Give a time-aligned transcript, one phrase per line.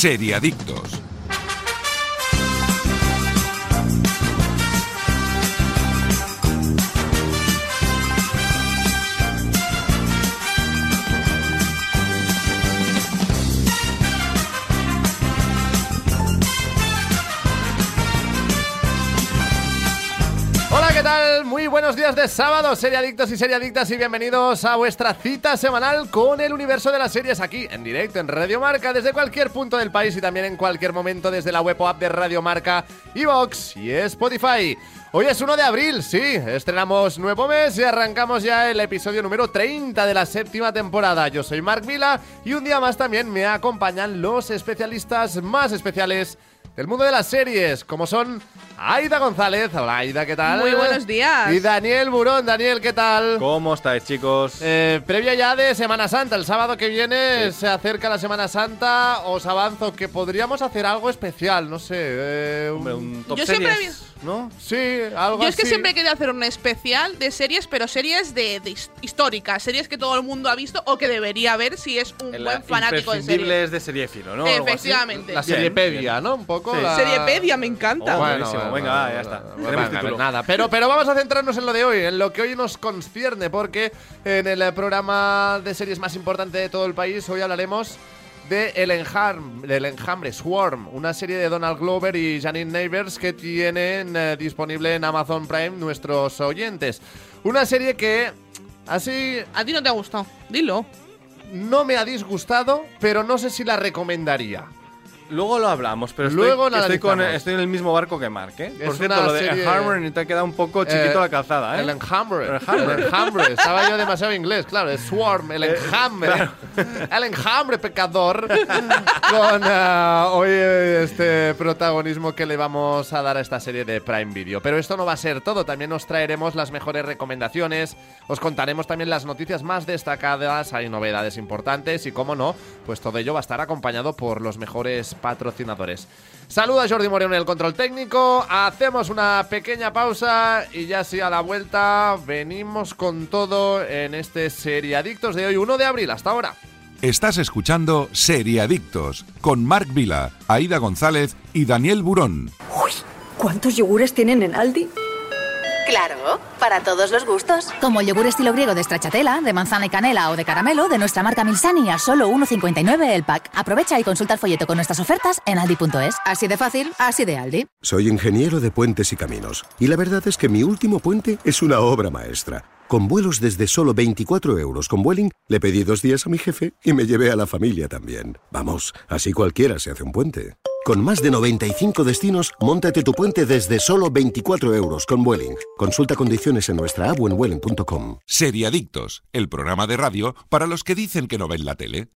[0.00, 0.98] Seriadictos.
[21.44, 26.40] Muy buenos días de sábado, seriadictos y seriadictas, y bienvenidos a vuestra cita semanal con
[26.40, 29.90] el universo de las series aquí, en directo, en Radio Marca, desde cualquier punto del
[29.90, 33.90] país y también en cualquier momento desde la web app de Radio Marca, Evox y
[33.90, 34.78] Spotify.
[35.10, 39.50] Hoy es 1 de abril, sí, estrenamos nuevo mes y arrancamos ya el episodio número
[39.50, 41.26] 30 de la séptima temporada.
[41.26, 46.38] Yo soy Marc Vila y un día más también me acompañan los especialistas más especiales
[46.76, 48.40] del mundo de las series, como son
[48.82, 49.70] Aida González.
[49.74, 50.60] Hola Aida, ¿qué tal?
[50.60, 51.52] Muy buenos días.
[51.52, 52.46] Y Daniel Burón.
[52.46, 53.36] Daniel, ¿qué tal?
[53.38, 54.54] ¿Cómo estáis, chicos?
[54.62, 59.20] Eh, previa ya de Semana Santa, el sábado que viene se acerca la Semana Santa.
[59.26, 61.94] Os avanzo que podríamos hacer algo especial, no sé.
[61.98, 64.50] eh, Hombre, un top Yo siempre series, ¿no?
[64.58, 65.68] Sí, algo Yo es que así.
[65.68, 69.88] siempre he querido hacer un especial de series, pero series de, de his- históricas, series
[69.88, 72.62] que todo el mundo ha visto o que debería ver si es un El- buen
[72.64, 73.70] fanático de series.
[73.70, 74.46] de seriéfilo, ¿no?
[74.46, 75.34] Efectivamente.
[75.34, 76.22] La Bien, seriepedia.
[76.22, 76.36] ¿no?
[76.36, 76.74] Un poco.
[76.74, 76.80] Sí.
[76.80, 78.16] la- Seriepedia me encanta.
[78.18, 79.40] Oh, Venga, va, ya está.
[79.56, 80.18] Bueno, Tenemos título.
[80.18, 82.78] nada, pero, pero vamos a centrarnos en lo de hoy, en lo que hoy nos
[82.78, 83.92] concierne, porque
[84.24, 87.96] en el eh, programa de series más importante de todo el país, hoy hablaremos
[88.48, 93.32] de El Enjam- del Enjambre, Swarm, una serie de Donald Glover y Janine Neighbors que
[93.32, 97.00] tienen eh, disponible en Amazon Prime nuestros oyentes.
[97.44, 98.32] Una serie que,
[98.88, 100.26] así, A ti no te ha gustado.
[100.48, 100.84] Dilo.
[101.52, 104.64] no me ha disgustado, pero no sé si la recomendaría.
[105.30, 108.54] Luego lo hablamos, pero Luego estoy, estoy, con- estoy en el mismo barco que Mark,
[108.58, 108.72] ¿eh?
[108.80, 111.76] Es Por cierto, lo de Harmon te ha quedado un poco chiquito Eh, la calzada,
[111.76, 111.80] ¿eh?
[111.82, 112.46] El enjambre.
[112.46, 112.90] El.
[112.90, 113.52] El enjambre.
[113.52, 114.90] Estaba yo demasiado inglés, claro.
[114.90, 116.48] Es swarm, el enjambre.
[117.10, 118.46] El enjambre pecador.
[118.48, 124.00] Con eh, hoy eh, este protagonismo que le vamos a dar a esta serie de
[124.00, 124.60] Prime Video.
[124.60, 125.64] Pero esto no va a ser todo.
[125.64, 127.96] También os traeremos las mejores recomendaciones.
[128.28, 130.72] Os contaremos también las noticias más destacadas.
[130.72, 132.06] Hay novedades importantes.
[132.06, 132.54] Y como no,
[132.86, 136.08] pues todo ello va a estar acompañado por los mejores patrocinadores.
[136.48, 138.44] Saluda a Jordi Moreno en el control técnico.
[138.48, 144.50] Hacemos una pequeña pausa y ya sí a la vuelta venimos con todo en este
[144.50, 146.10] Seriadictos de hoy, 1 de abril.
[146.10, 146.54] Hasta ahora.
[147.02, 152.50] Estás escuchando Seriadictos con Marc Vila, Aida González y Daniel Burón.
[152.84, 152.90] Uy,
[153.38, 154.88] ¿cuántos yogures tienen en Aldi?
[155.86, 157.68] Claro, para todos los gustos.
[157.80, 160.98] Como el yogur estilo griego de stracciatella, de manzana y canela o de caramelo de
[160.98, 163.50] nuestra marca Milsani a solo 1,59 el pack.
[163.54, 166.14] Aprovecha y consulta el folleto con nuestras ofertas en aldi.es.
[166.24, 167.66] Así de fácil, así de Aldi.
[167.82, 171.62] Soy ingeniero de puentes y caminos, y la verdad es que mi último puente es
[171.62, 172.64] una obra maestra.
[172.86, 176.72] Con vuelos desde solo 24 euros con Vueling, le pedí dos días a mi jefe
[176.82, 178.38] y me llevé a la familia también.
[178.50, 180.56] Vamos, así cualquiera se hace un puente.
[180.84, 185.56] Con más de 95 destinos, móntate tu puente desde solo 24 euros con Vueling.
[185.76, 188.18] Consulta condiciones en nuestra app o en vueling.com.
[188.26, 192.08] Seriadictos, el programa de radio para los que dicen que no ven la tele.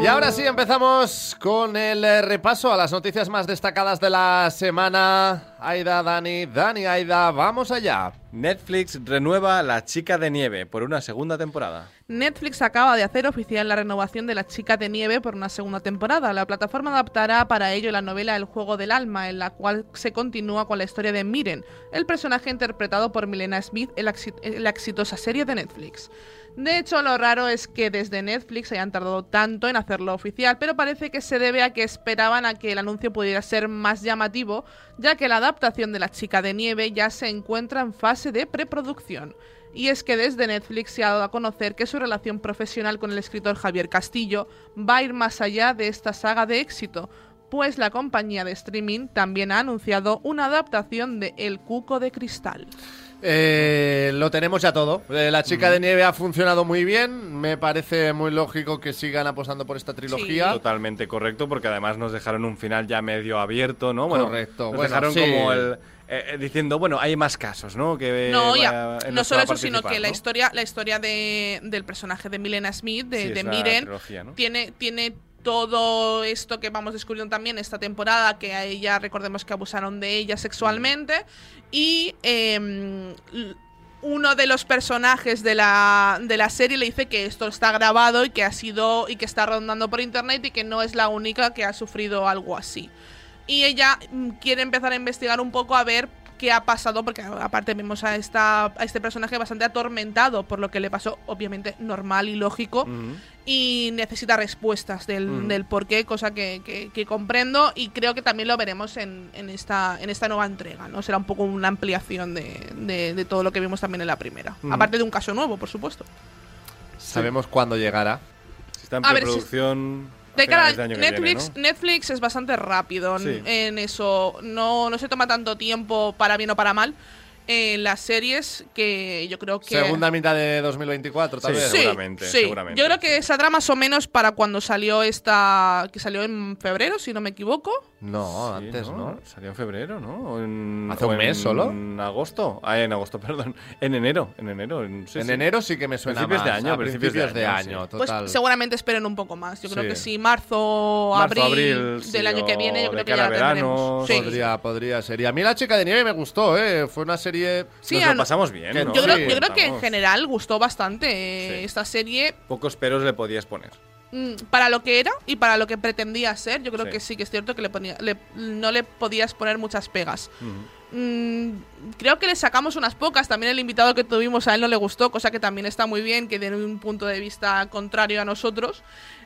[0.00, 4.48] Y ahora sí empezamos con el eh, repaso a las noticias más destacadas de la
[4.52, 5.56] semana.
[5.58, 8.12] Aida, Dani, Dani, Aida, vamos allá.
[8.30, 11.90] Netflix renueva La Chica de Nieve por una segunda temporada.
[12.06, 15.80] Netflix acaba de hacer oficial la renovación de La Chica de Nieve por una segunda
[15.80, 16.32] temporada.
[16.32, 20.12] La plataforma adaptará para ello la novela El juego del alma, en la cual se
[20.12, 24.34] continúa con la historia de Miren, el personaje interpretado por Milena Smith en la, exi-
[24.42, 26.08] en la exitosa serie de Netflix.
[26.56, 30.74] De hecho, lo raro es que desde Netflix hayan tardado tanto en hacerlo oficial, pero
[30.74, 34.64] parece que se debe a que esperaban a que el anuncio pudiera ser más llamativo,
[34.98, 38.46] ya que la adaptación de La Chica de Nieve ya se encuentra en fase de
[38.46, 39.36] preproducción.
[39.72, 43.12] Y es que desde Netflix se ha dado a conocer que su relación profesional con
[43.12, 47.08] el escritor Javier Castillo va a ir más allá de esta saga de éxito,
[47.50, 52.66] pues la compañía de streaming también ha anunciado una adaptación de El Cuco de Cristal.
[53.22, 55.02] Eh, lo tenemos ya todo.
[55.10, 57.34] Eh, la chica de nieve ha funcionado muy bien.
[57.40, 60.52] Me parece muy lógico que sigan apostando por esta trilogía.
[60.52, 64.08] Totalmente correcto, porque además nos dejaron un final ya medio abierto, ¿no?
[64.08, 65.20] Bueno, Correcto, Nos bueno, dejaron sí.
[65.20, 65.78] como el.
[66.08, 67.98] eh, eh, diciendo, bueno, hay más casos, ¿no?
[67.98, 69.08] Que No, vaya- ya.
[69.08, 72.72] en No solo eso, sino que la historia, la historia de, del personaje de Milena
[72.72, 74.32] Smith, de, Sí, Miren, trilogía, ¿no?
[74.32, 79.52] tiene, tiene todo esto que vamos descubriendo también esta temporada, que a ella recordemos que
[79.52, 81.14] abusaron de ella sexualmente.
[81.70, 83.14] Y em,
[84.02, 88.24] uno de los personajes de la, de la serie le dice que esto está grabado
[88.24, 89.08] y que ha sido.
[89.08, 92.28] y que está rondando por internet y que no es la única que ha sufrido
[92.28, 92.90] algo así.
[93.46, 97.20] Y ella mm, quiere empezar a investigar un poco a ver qué ha pasado, porque
[97.22, 101.74] aparte vemos a, esta, a este personaje bastante atormentado por lo que le pasó, obviamente
[101.80, 102.86] normal y lógico,
[103.44, 108.22] y necesita respuestas del, del por qué, cosa que, que- que comprendo y creo que
[108.22, 111.02] también lo veremos en, en esta, en esta nueva entrega, ¿no?
[111.02, 114.16] Será un poco una ampliación de, de- de todo lo que vimos también en la
[114.16, 114.56] primera.
[114.70, 116.04] Aparte de un caso nuevo, por supuesto.
[116.98, 118.20] Sabemos cuándo llegará.
[118.76, 120.08] Si está en A ver, si- preproducción.
[120.42, 121.60] De cara de Netflix, viene, ¿no?
[121.62, 123.42] Netflix es bastante rápido en- Sí.
[123.44, 124.38] en eso.
[124.42, 126.94] No, no se toma tanto tiempo para bien o para mal
[127.50, 129.80] en las series que yo creo que...
[129.80, 131.70] Segunda mitad de 2024, tal Sí, vez.
[131.70, 132.40] Sí, seguramente, sí.
[132.42, 135.88] seguramente, Yo creo que saldrá más o menos para cuando salió esta...
[135.90, 137.70] que salió en febrero, si no me equivoco.
[138.00, 139.18] No, Sí, antes, ¿no?
[139.24, 140.38] Salió en febrero, ¿no?
[140.38, 141.74] En- ¿Hace un mes en solo?
[142.00, 142.60] agosto.
[142.62, 143.56] Ah, en agosto, perdón.
[143.80, 144.30] En enero.
[144.38, 144.84] En enero.
[144.84, 145.32] En, sí, en sí.
[145.32, 147.88] enero sí que me suena Principios de año, a principios principios de de año.
[147.88, 148.28] Pues total.
[148.28, 149.60] seguramente esperen un poco más.
[149.62, 149.88] Yo creo Sí.
[149.90, 153.28] que sí, marzo, Marzo, abril, abril, del sí, año que viene, yo creo que ya
[153.28, 154.06] verano, tendremos.
[154.06, 154.20] Sí.
[154.22, 155.20] Podría, podría ser.
[155.20, 156.86] Y a mí la chica de nieve me gustó, ¿eh?
[156.86, 157.66] Fue una serie.
[157.80, 158.92] Sí, Nos lo no- pasamos bien, que ¿no?
[158.94, 161.64] Yo, creo, yo creo que en general gustó bastante eh, Sí.
[161.64, 162.32] esta serie.
[162.46, 163.70] Pocos peros le podías poner.
[164.10, 166.92] Mm, para lo que era y para lo que pretendía ser, yo creo Sí.
[166.92, 170.30] que sí que es cierto que le ponía, le- no le podías poner muchas pegas.
[170.90, 171.50] Mm,
[171.98, 173.28] creo que le sacamos unas pocas.
[173.28, 176.00] También el invitado que tuvimos a él no le gustó, cosa que también está muy
[176.00, 178.82] bien, que de un punto de vista contrario a nosotros.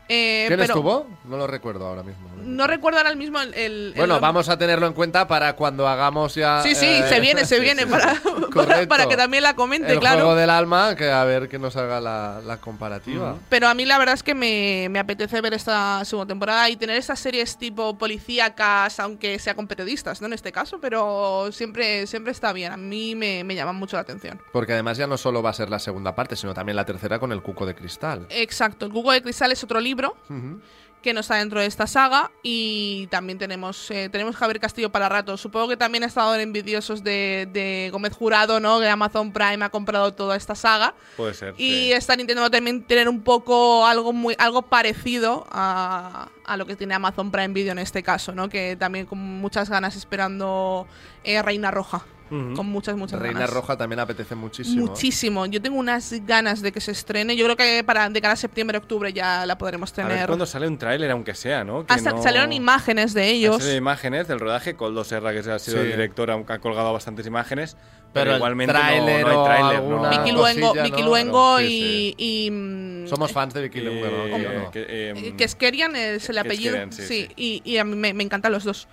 [0.09, 1.07] Eh, ¿Quién pero estuvo?
[1.25, 2.29] No lo recuerdo ahora mismo.
[2.45, 3.55] No recuerdo ahora mismo el.
[3.55, 6.61] el- Bueno, el- vamos a tenerlo en cuenta para cuando hagamos ya.
[6.63, 8.15] Sí, sí, eh, se viene, se viene para,
[8.89, 10.17] para, que también la comente, el claro.
[10.21, 13.37] juego del alma, que a ver que nos haga la, la comparativa.
[13.49, 16.77] Pero a mí la verdad es que me, me apetece ver esta segunda temporada y
[16.77, 20.27] tener estas series tipo policíacas, aunque sea con periodistas, ¿no?
[20.27, 22.73] En este caso, pero siempre, siempre está bien.
[22.73, 24.41] A mí me, me llaman mucho la atención.
[24.53, 27.19] Porque además ya no solo va a ser la segunda parte, sino también la tercera
[27.21, 28.27] con el cuco de cristal.
[28.31, 29.92] Exacto, el Google de Cristal es otro libro
[30.29, 30.61] Ujú.
[31.03, 35.09] que no está dentro de esta saga y también tenemos eh, tenemos Javier Castillo para
[35.09, 35.37] rato.
[35.37, 38.79] Supongo que también ha estado en envidiosos de, de Gómez Jurado, ¿no?
[38.79, 40.95] Que Amazon Prime ha comprado toda esta saga.
[41.17, 41.55] Puede ser.
[41.59, 41.93] Y sí.
[41.93, 46.95] están intentando también tener un poco algo muy algo parecido a, a lo que tiene
[46.95, 48.49] Amazon Prime Video en este caso, ¿no?
[48.49, 50.87] Que también con muchas ganas esperando
[51.25, 52.07] eh, Reina Roja.
[52.55, 53.55] Con muchas, muchas Reina ganas.
[53.55, 54.87] Roja también apetece muchísimo.
[54.87, 55.45] Muchísimo.
[55.47, 57.37] Yo tengo unas ganas de que se estrene.
[57.37, 60.27] Yo creo que para de cara a septiembre, octubre ya la podremos A ver tener.
[60.27, 61.85] cuando sale un tráiler, aunque sea, ¿no?
[61.85, 63.59] Que Hasta no- salieron imágenes de ellos.
[63.59, 64.75] salido imágenes del rodaje.
[64.75, 65.85] Coldo Serra, que ha sido Sí.
[65.85, 67.77] el director, aunque ha colgado bastantes imágenes.
[68.15, 70.11] Pero, Pero igualmente no- tráiler no, hay tráiler, ¿no?
[70.11, 71.09] Vicky Luengo, cosilla, Vicky ¿no?
[71.09, 74.37] Luengo Sí, y, y, mm, Somos fans de Vicky Eh, Luengo.
[74.37, 74.71] ¿Sí no?
[74.71, 76.73] que, eh, Eh, Que Skerian es el apellido.
[76.73, 77.29] Skerian, sí, sí, sí.
[77.37, 78.87] Y, y a mí me, me encantan los dos.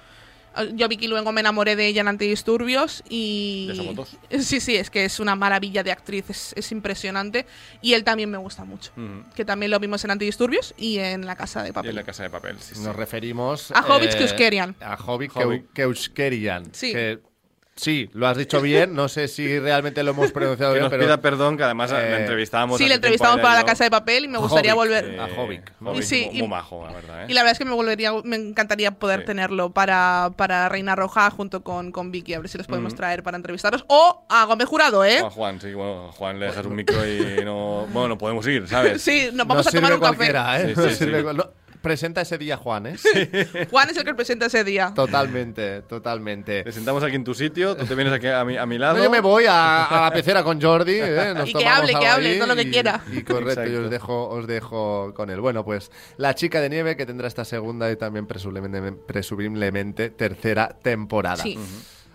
[0.57, 3.91] Eh, Yo a Vicky luego me enamoré de ella en Antidisturbios y...
[3.95, 4.17] Dos.
[4.39, 7.45] Sí, sí, es que es una maravilla de actriz, es, es impresionante.
[7.81, 8.91] Y él también me gusta mucho.
[9.35, 11.95] Que también lo vimos en Antidisturbios y en La Casa de Y en Papel.
[11.95, 12.81] la casa de papel, sí, sí.
[12.81, 13.71] Nos referimos.
[13.71, 14.75] A Hobbit eh, Keuskerian.
[14.81, 15.63] A Hobbit Hobbit.
[15.63, 16.73] Keu- Keuskerian.
[16.73, 16.91] Sí.
[16.93, 17.19] Que,
[17.79, 18.93] sí, lo has dicho bien.
[18.93, 21.03] No sé si realmente lo hemos pronunciado Que bien, nos pero.
[21.03, 22.77] pida perdón, que además eh, le entrevistábamos.
[22.77, 23.65] Sí, le entrevistamos para La.
[23.65, 24.89] Casa de Papel y me gustaría Hobbit.
[24.91, 25.05] volver...
[25.13, 25.61] Eh, A Hobbit.
[25.81, 27.21] Hobbit, Y sí, mu- y- muy majo, la verdad.
[27.23, 27.25] ¿eh?
[27.29, 29.25] Y la verdad es que me volvería, me encantaría poder Sí.
[29.27, 32.97] tenerlo para, para Reina Roja junto con, con Vicky, a ver si los podemos Mm.
[32.97, 33.85] traer para entrevistarlos.
[33.87, 35.21] O a Gómez Jurado, ¿eh?
[35.21, 37.87] O a Juan, sí, bueno, a Juan le dejas un micro y no.
[37.91, 39.01] Bueno, podemos ir, ¿sabes?
[39.09, 40.15] Sí, nos vamos Nos a tomar sirve un café.
[40.17, 40.75] cualquiera, ¿eh?
[40.75, 41.23] Sí, sí, sirve sí.
[41.23, 41.49] cual- no,
[41.81, 42.95] presenta ese día Juan, ¿eh?
[43.71, 44.93] Juan es el que presenta ese día.
[44.93, 46.63] Totalmente, totalmente.
[46.63, 48.97] Te sentamos aquí en tu sitio, tú te vienes aquí a mi, a mi lado.
[48.97, 50.99] No, yo me voy a, a la pecera con Jordi.
[50.99, 51.33] ¿eh?
[51.37, 53.01] Nos Y que hable, que hable, todo lo que quiera.
[53.11, 53.83] Y correcto, y Exacto.
[53.83, 55.39] os dejo, os dejo con él.
[55.41, 60.69] Bueno, pues La Chica de Nieve que tendrá esta segunda y también presumiblemente, presumiblemente tercera
[60.81, 61.43] temporada.
[61.43, 61.57] Sí.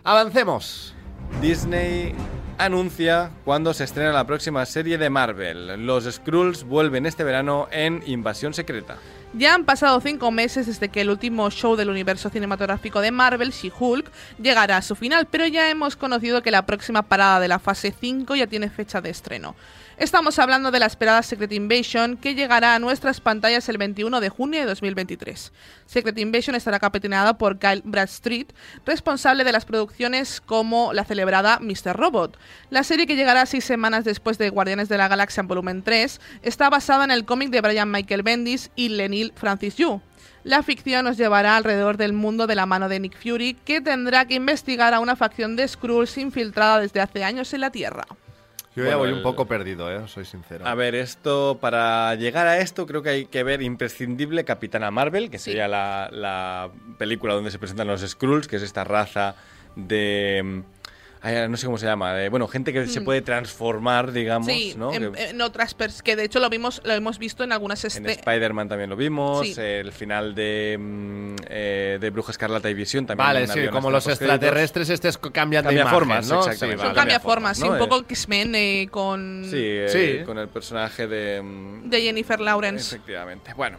[0.04, 0.94] Avancemos.
[1.40, 2.14] Disney
[2.58, 5.86] anuncia cuándo se estrena la próxima serie de Marvel.
[5.86, 8.98] Los Skrulls vuelven este verano en Invasión Secreta.
[9.36, 13.50] Ya han pasado cinco meses desde que el último show del universo cinematográfico de Marvel,
[13.50, 14.08] She-Hulk,
[14.40, 17.92] llegara a su final, pero ya hemos conocido que la próxima parada de la fase
[17.98, 19.56] 5 ya tiene fecha de estreno.
[19.96, 24.28] Estamos hablando de la esperada Secret Invasion, que llegará a nuestras pantallas el 21 de
[24.28, 25.52] junio de 2023.
[25.86, 28.52] Secret Invasion estará capitaneada por Kyle Bradstreet,
[28.84, 31.96] responsable de las producciones como la celebrada Mr.
[31.96, 32.36] Robot.
[32.70, 36.20] La serie que llegará seis semanas después de Guardianes de la Galaxia en volumen 3
[36.42, 38.88] está basada en el cómic de Brian Michael Bendis y
[39.34, 40.00] Francis Yu.
[40.42, 44.26] La ficción nos llevará alrededor del mundo de la mano de Nick Fury, que tendrá
[44.26, 48.04] que investigar a una facción de Skrulls infiltrada desde hace años en la Tierra.
[48.76, 50.06] Yo ya Bueno, voy el- un poco perdido, ¿eh?
[50.08, 50.66] soy sincero.
[50.66, 55.30] A ver, esto, para llegar a esto, creo que hay que ver imprescindible Capitana Marvel,
[55.30, 55.50] que Sí.
[55.52, 59.36] sería la, la película donde se presentan los Skrulls, que es esta raza
[59.76, 60.62] de.
[61.26, 62.12] Ay, no sé cómo se llama.
[62.12, 64.50] de- bueno, gente que se puede transformar, digamos, Mm.
[64.50, 64.92] Sí, ¿no?
[64.92, 67.82] en, Que- en otras pers- que de hecho lo vimos, lo hemos visto en algunas
[67.84, 69.54] En este- Spider-Man también lo vimos, Sí.
[69.58, 73.26] el final de, mm, eh, de Bruja Escarlata y Visión también.
[73.26, 76.38] Vale, sí, como los extraterrestres estos cambian de Cambia imagen, formas, ¿no?
[76.40, 76.82] exactamente.
[76.82, 76.94] Sí, vale.
[76.94, 77.72] cambia cambia formas, formas, sí, ¿no?
[77.72, 79.88] un poco Eh, X-Men eh, con Sí, eh,
[80.18, 80.24] Sí.
[80.26, 81.40] con el personaje de...
[81.40, 82.94] mm, de Jennifer Lawrence.
[82.96, 83.52] Efectivamente.
[83.56, 83.78] Bueno,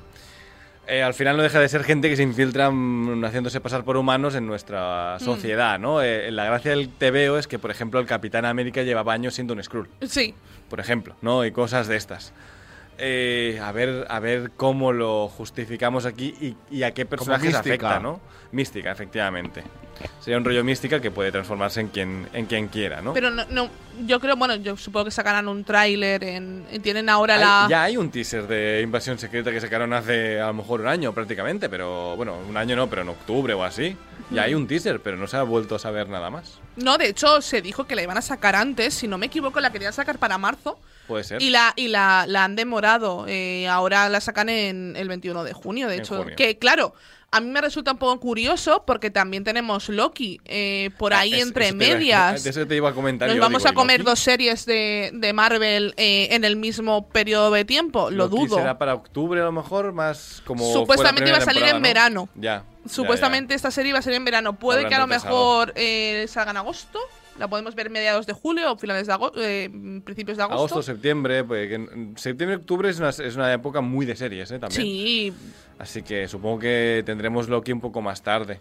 [0.88, 3.98] eh, al final no deja de ser gente que se infiltra mm, haciéndose pasar por
[3.98, 5.24] humanos en nuestra Mm.
[5.24, 6.02] sociedad, ¿no?
[6.02, 9.54] Eh, la gracia del TVO es que, por ejemplo, el Capitán América llevaba años siendo
[9.54, 10.34] un Skrull, Sí,
[10.70, 11.46] por ejemplo, ¿no?
[11.46, 12.34] Y cosas de estas.
[12.98, 18.00] Eh, a ver a ver cómo lo justificamos aquí y, y a qué personajes afecta,
[18.00, 18.22] ¿no?
[18.54, 19.64] Mística, efectivamente.
[20.20, 23.14] Sería un rollo mística que puede transformarse en quien, en quien quiera, ¿no?
[23.14, 23.70] pero no, no,
[24.06, 27.68] yo creo, bueno, yo supongo que sacarán un tráiler, en, en- tienen ahora Hay- la...
[27.70, 31.14] Ya hay un teaser de Invasión Secreta que sacaron hace a lo mejor un año
[31.14, 33.96] prácticamente, pero bueno, un año no, pero en octubre o así.
[34.32, 36.60] Ya hay un teaser, pero no se ha vuelto a saber nada más.
[36.78, 39.60] No, de hecho se dijo que la iban a sacar antes, si no me equivoco
[39.60, 41.42] la querían sacar para marzo Puede ser.
[41.42, 45.54] y la y la, la han demorado, eh, ahora la sacan en el 21 de
[45.54, 46.36] junio, de En hecho, junio.
[46.36, 46.96] que claro,
[47.36, 51.38] a mí me resulta un poco curioso porque también tenemos Loki eh, por ahí Ah,
[51.38, 52.44] Es- entre eso iba- medias.
[52.44, 54.10] de eso te iba a comentar Nos yo, vamos digo, a ¿y comer Loki?
[54.12, 58.58] dos series de, de Marvel eh, en el mismo periodo de tiempo, lo Loki dudo.
[58.58, 60.72] será para octubre a lo mejor, más como.
[60.74, 62.30] Supuestamente iba a salir en verano.
[62.36, 62.64] Ya.
[62.86, 64.54] ya, Supuestamente esta serie va a salir en verano.
[64.58, 67.00] Puede Habrán que a lo mejor eh, salga en agosto.
[67.38, 69.40] La podemos ver mediados de julio o finales de agosto,
[70.06, 70.58] principios de agosto.
[70.60, 71.44] Agosto, septiembre.
[71.44, 74.60] Pues, en- septiembre, octubre es una, es una época muy de series, ¿eh?
[74.60, 74.82] También.
[74.82, 75.34] Sí,
[75.78, 78.60] Así que supongo que tendremos Loki un poco más tarde.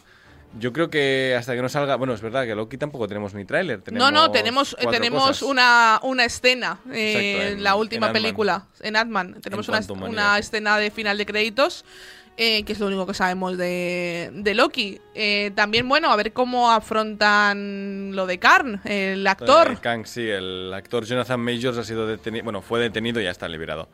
[0.59, 1.95] Yo creo que hasta que no salga.
[1.97, 3.81] Bueno, es verdad que Loki tampoco tenemos ni tráiler.
[3.93, 8.13] no, no, tenemos, eh, tenemos una, una escena eh, Exacto, en- en la última en
[8.13, 9.41] película, en Ant-Man.
[9.41, 10.41] Tenemos una, Mania, una sí.
[10.41, 11.85] escena de final de créditos,
[12.37, 15.01] eh, que es lo único que sabemos de, de Loki.
[15.15, 19.79] Eh, también, bueno, a ver cómo afrontan lo de Karn, el actor.
[19.83, 23.49] Eh, sí, el actor Jonathan Majors ha sido detenido, bueno, fue detenido y ya está
[23.49, 23.89] liberado.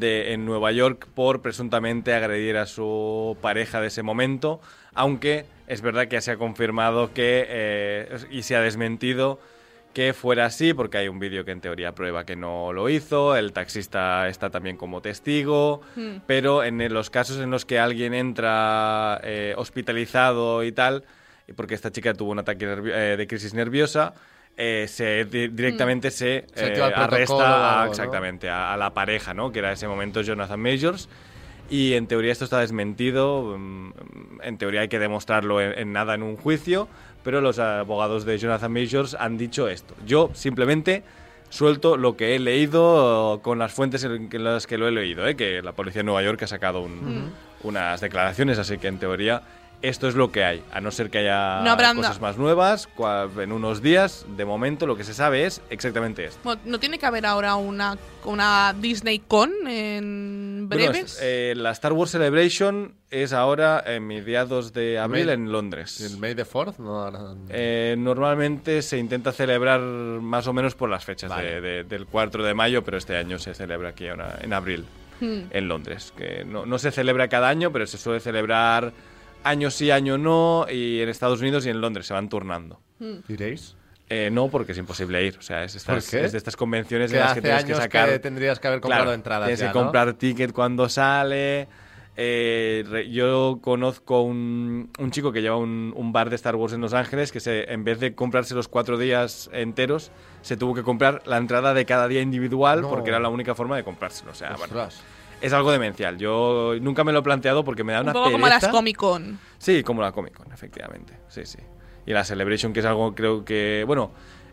[0.00, 4.62] En Nueva York por presuntamente agredir a su pareja de ese momento,
[4.94, 9.38] aunque es verdad que se ha confirmado que eh, y se ha desmentido
[9.92, 13.36] que fuera así, porque hay un vídeo que en teoría prueba que no lo hizo,
[13.36, 16.18] el taxista está también como testigo, Hmm.
[16.26, 21.04] pero en los casos en los que alguien entra eh, hospitalizado y tal,
[21.46, 24.14] y porque esta chica tuvo un ataque eh, de crisis nerviosa,
[24.56, 27.90] eh, se di- directamente se, Se eh, arresta algo, ¿no?
[27.90, 29.50] exactamente a, a la pareja, ¿no?
[29.50, 31.08] Que era en ese momento Jonathan Majors.
[31.72, 33.56] Y en teoría esto está desmentido.
[33.58, 33.92] mm,
[34.42, 36.86] En teoría hay que demostrarlo en, en nada en un juicio.
[37.24, 39.94] Pero los abogados de Jonathan Majors han dicho esto.
[40.06, 41.02] Yo simplemente
[41.48, 45.26] suelto lo que he leído con las fuentes en las que lo he leído.
[45.26, 45.34] ¿eh?
[45.36, 48.58] Que la policía de Nueva York ha sacado un- unas declaraciones.
[48.58, 49.42] Así que en teoría
[49.82, 50.62] esto es lo que hay.
[50.72, 52.88] A no ser que haya No habrá cosas más nuevas.
[53.38, 56.38] En unos días, de momento, lo que se sabe es exactamente esto.
[56.44, 61.14] Bueno, ¿No tiene que haber ahora una, una Disney Con en Bueno, breves?
[61.14, 66.00] es- eh, la Star Wars Celebration es ahora en mediados de abril May- en Londres.
[66.00, 66.78] ¿El May the 4th?
[66.78, 67.36] No, no.
[67.50, 71.60] Eh, normalmente se intenta celebrar más o menos por las fechas Vale.
[71.60, 74.86] de- de- del 4 de mayo, pero este año se celebra aquí ahora en abril,
[75.20, 75.40] Hmm.
[75.50, 76.12] en Londres.
[76.16, 78.92] Que no, no se celebra cada año, pero se suele celebrar
[79.44, 82.80] año sí, año no, y en Estados Unidos y en Londres se van turnando.
[83.28, 83.76] ¿Diréis?
[84.08, 85.38] Eh, no, porque es imposible ir.
[85.38, 86.24] O sea, es, estas, ¿Por qué?
[86.26, 88.08] es de estas convenciones Que en las hace que tienes años que sacar.
[88.10, 89.84] que tendrías que haber comprado Claro, entradas Tienes ya, que ¿no?
[89.84, 91.66] comprar ticket cuando sale.
[92.14, 96.74] Eh, re- yo conozco un, un chico que lleva un, un bar de Star Wars
[96.74, 100.74] en Los Ángeles que se, en vez de comprarse los cuatro días enteros, se tuvo
[100.74, 102.90] que comprar la entrada de cada día individual No.
[102.90, 104.32] porque era la única forma de comprárselo.
[104.32, 104.88] O sea, bueno.
[105.42, 106.16] Es algo demencial.
[106.18, 108.70] Yo nunca me lo he planteado porque me da Un una poco como las pereza.
[108.70, 109.38] Comic Con.
[109.58, 111.14] Sí, como la Comic Con, efectivamente.
[111.28, 111.58] Sí, sí.
[112.06, 113.84] Y la Celebration, que es algo, creo que.
[113.86, 114.10] Bueno,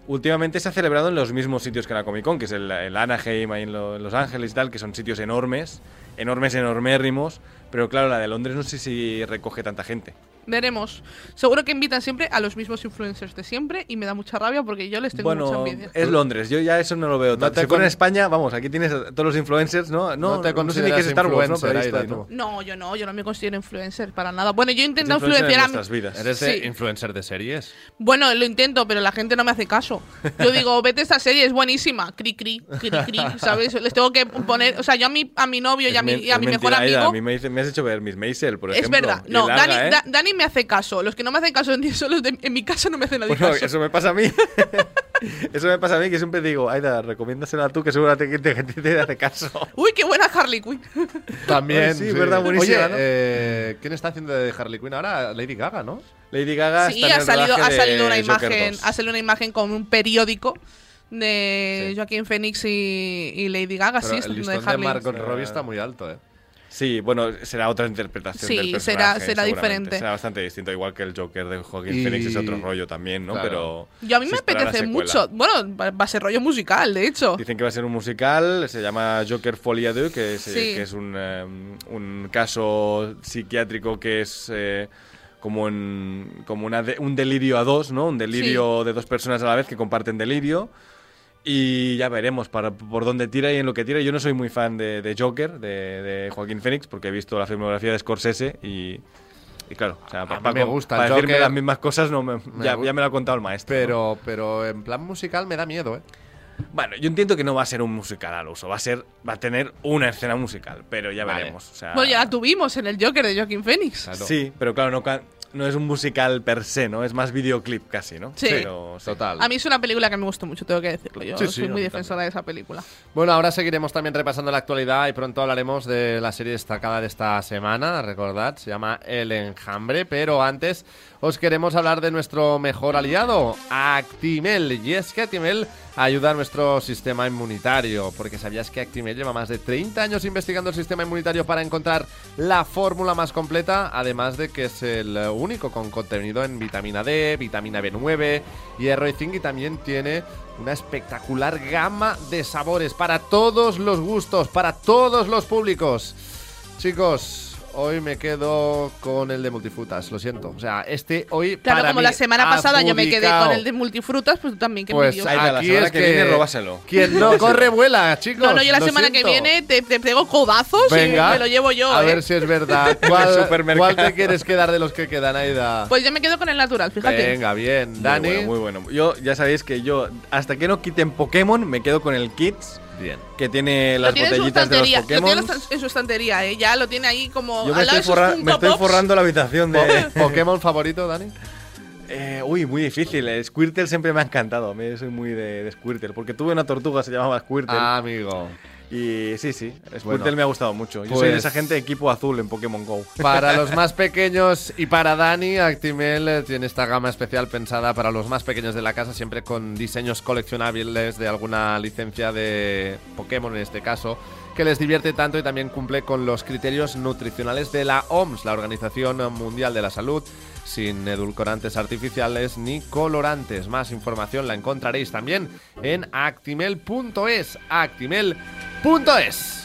[0.07, 2.69] últimamente se ha celebrado en los mismos sitios que la Comic Con, que es el,
[2.71, 5.81] el Anaheim, ahí en, lo- en Los Ángeles y tal, que son sitios enormes,
[6.17, 7.41] enormes, enormérrimos.
[7.71, 10.13] Pero claro, la de Londres no sé si recoge tanta gente.
[10.47, 11.03] Veremos.
[11.35, 14.63] Seguro que invitan siempre a los mismos influencers de siempre y me da mucha rabia
[14.63, 15.91] porque yo les tengo mucha Bueno, envidia.
[15.93, 17.55] es Londres, yo ya eso no lo veo No tanto.
[17.55, 20.15] te Si fuera en España, vamos, aquí tienes a todos los influencers, ¿no?
[20.17, 21.57] No, No te no sé ni qué es Star Wars, ¿no?
[21.59, 22.25] Pero ahí está, ¿no?
[22.29, 24.51] No, yo no, yo no me considero influencer para nada.
[24.51, 26.19] Bueno, yo intento Es influenciar a nuestras vidas.
[26.19, 26.61] ¿Eres Sí.
[26.63, 27.73] influencer de series?
[27.99, 30.01] Bueno, lo intento, pero la gente no me hace caso.
[30.39, 32.11] Yo digo, vete esta serie, es buenísima.
[32.15, 33.73] Cri, cri, cri, cri, ¿sabes?
[33.79, 34.79] Les tengo que poner.
[34.79, 36.39] O sea, yo a mi, a mi novio y a Es mi, y a es
[36.39, 37.09] mi mejor mentira, Aida, amigo.
[37.09, 38.99] a mí me, dice- me has hecho ver mis Maisel, por Es ejemplo.
[39.01, 39.23] verdad.
[39.27, 39.89] y No, el Dani, ¿eh?
[39.91, 41.01] Da- Dani me hace caso.
[41.03, 43.05] Los que no me hacen caso en son los de en mi casa no me
[43.05, 43.65] hacen nadie Bueno, caso.
[43.65, 44.23] eso me pasa a mí.
[45.51, 48.63] Eso me pasa a mí que siempre digo, Aida, recomiéndasela tú que seguramente que te,
[48.63, 49.51] te, te hace caso.
[49.75, 50.81] Uy, qué buena Harley Quinn.
[51.47, 51.89] También.
[51.89, 52.95] Ay, sí, verdad, buenísima, Oye, ¿no?
[52.97, 55.33] eh, ¿quién está haciendo de Harley Quinn ahora?
[55.33, 56.01] Lady Gaga, ¿no?
[56.31, 58.83] Lady Gaga Sí, está en ha el salido, ha salido una de imagen, 2.
[58.85, 60.57] ha salido una imagen con un periódico
[61.09, 61.95] de Sí.
[61.97, 64.87] Joaquín Phoenix y, y Lady Gaga, Pero sí, está el de listón de Harley.
[64.87, 66.17] Margot Robbie está muy alto, ¿eh?
[66.69, 69.25] Sí, bueno, será otra interpretación Sí, del será- personaje.
[69.25, 69.97] será diferente.
[69.97, 73.25] Será bastante distinto, igual que el Joker de Joaquin Y- Phoenix es otro rollo también,
[73.25, 73.33] ¿no?
[73.33, 73.49] Claro.
[73.49, 75.27] Pero Yo a mí me apetece mucho.
[75.29, 77.35] Bueno, va a ser rollo musical, de hecho.
[77.37, 80.51] Dicen que va a ser un musical, se llama Joker Folia 2, que es, eh,
[80.51, 80.59] Sí.
[80.75, 81.43] que es un, eh,
[81.89, 84.87] un caso psiquiátrico que es eh,
[85.39, 88.07] como, en- como una de- un delirio a dos, ¿no?
[88.09, 90.69] Un delirio de dos personas a la vez que comparten delirio.
[91.43, 94.01] Y ya veremos para, por dónde tira y en lo que tira.
[94.01, 97.39] Yo no soy muy fan de, de Joker, de, de Joaquín Phoenix, porque he visto
[97.39, 98.99] la filmografía de Scorsese y...
[99.69, 101.41] y claro, o sea, A pa- mí pa- me gusta para decirme Joker.
[101.41, 103.73] las mismas cosas no me- Me ya, me lo ha contado el maestro.
[103.75, 103.81] ¿no?
[103.81, 106.01] Pero, pero en plan musical me da miedo, ¿eh?
[106.73, 109.05] Bueno, yo entiendo que no va a ser un musical al uso, va a ser,
[109.27, 111.39] va a tener una escena musical, pero ya Vale.
[111.39, 111.71] veremos.
[111.71, 114.03] o sea, Bueno, ya la tuvimos en el Joker de Joaquin Phoenix.
[114.03, 114.25] Claro.
[114.25, 115.01] Sí, pero claro, no,
[115.53, 117.03] no es un musical per se, ¿no?
[117.03, 118.33] Es más videoclip casi, ¿no?
[118.35, 118.47] Sí.
[118.49, 119.05] Pero, sí.
[119.05, 119.41] Total.
[119.41, 121.23] A mí es una película que me gustó mucho, tengo que decirlo.
[121.23, 122.83] Yo Sí, soy muy defensora de esa película.
[123.15, 127.07] Bueno, ahora seguiremos también repasando la actualidad y pronto hablaremos de la serie destacada de
[127.07, 130.85] esta semana, recordad, se llama El Enjambre, pero antes
[131.21, 134.79] os queremos hablar de nuestro mejor aliado, Actimel.
[134.83, 139.49] Y es que Actimel ayuda a nuestro sistema inmunitario, porque sabías que Actimel lleva más
[139.49, 142.05] de 30 años investigando el sistema inmunitario para encontrar
[142.37, 147.37] la fórmula más completa, además de que es el único con contenido en vitamina D,
[147.37, 148.41] vitamina B9,
[148.77, 150.23] hierro y zinc y también tiene
[150.59, 156.15] una espectacular gama de sabores para todos los gustos, para todos los públicos.
[156.77, 160.53] Chicos, hoy me quedo con el de multifrutas, lo siento.
[160.55, 163.51] O sea, este hoy Claro, para como mí la semana pasada yo me quedé con
[163.51, 165.25] el de multifrutas, pues tú también, que Pues.
[165.25, 166.81] Aida, la aquí semana es que viene, róbaselo.
[166.87, 168.43] Quien no corre vuela, chicos.
[168.43, 171.47] No, no, yo la semana que viene te, te pego codazos Venga, y me lo
[171.47, 171.93] llevo yo.
[171.93, 172.05] A ¿eh?
[172.05, 172.97] ver si es verdad.
[173.07, 175.85] ¿Cuál, te quieres quedar de los que quedan, Aida?
[175.89, 177.27] Pues yo me quedo con el natural, fíjate.
[177.27, 177.91] Venga, bien.
[177.93, 178.29] Muy Dani.
[178.29, 178.91] bueno, muy bueno.
[178.91, 182.79] Yo, ya sabéis que yo, hasta que no quiten Pokémon, me quedo con el Kids,
[182.99, 183.17] Bien.
[183.37, 185.45] que tiene Lo las tiene botellitas de los lo Pokémon.
[185.45, 186.57] tiene en su estantería, ¿eh?
[186.57, 189.79] Ya lo tiene ahí como Yo me estoy, forra- me forrando la habitación de...
[190.13, 191.31] Po- ¿Pokémon favorito, Dani?
[192.09, 193.27] Eh, uy, muy difícil.
[193.27, 194.71] El Squirtle siempre me ha encantado.
[194.71, 196.09] A mí soy muy de, de Squirtle.
[196.09, 197.77] Porque tuve una tortuga, se llamaba Squirtle.
[197.77, 198.49] Ah, amigo.
[198.91, 199.71] Y sí, sí.
[199.99, 201.03] Squirtle Bueno, me ha gustado mucho.
[201.03, 203.03] Yo soy pues- de esa gente de equipo azul en Pokémon Go.
[203.21, 208.11] Para los más pequeños y para Dani, Actimel eh, tiene esta gama especial pensada para
[208.11, 213.55] los más pequeños de la casa, siempre con diseños coleccionables de alguna licencia de Pokémon
[213.55, 214.17] en este caso,
[214.55, 218.53] que les divierte tanto y también cumple con los criterios nutricionales de la OMS, la
[218.53, 220.23] Organización Mundial de la Salud,
[220.69, 223.67] sin edulcorantes artificiales ni colorantes.
[223.67, 225.49] Más información la encontraréis también
[225.81, 227.57] en actimel.es.
[227.69, 229.58] Actimel.es.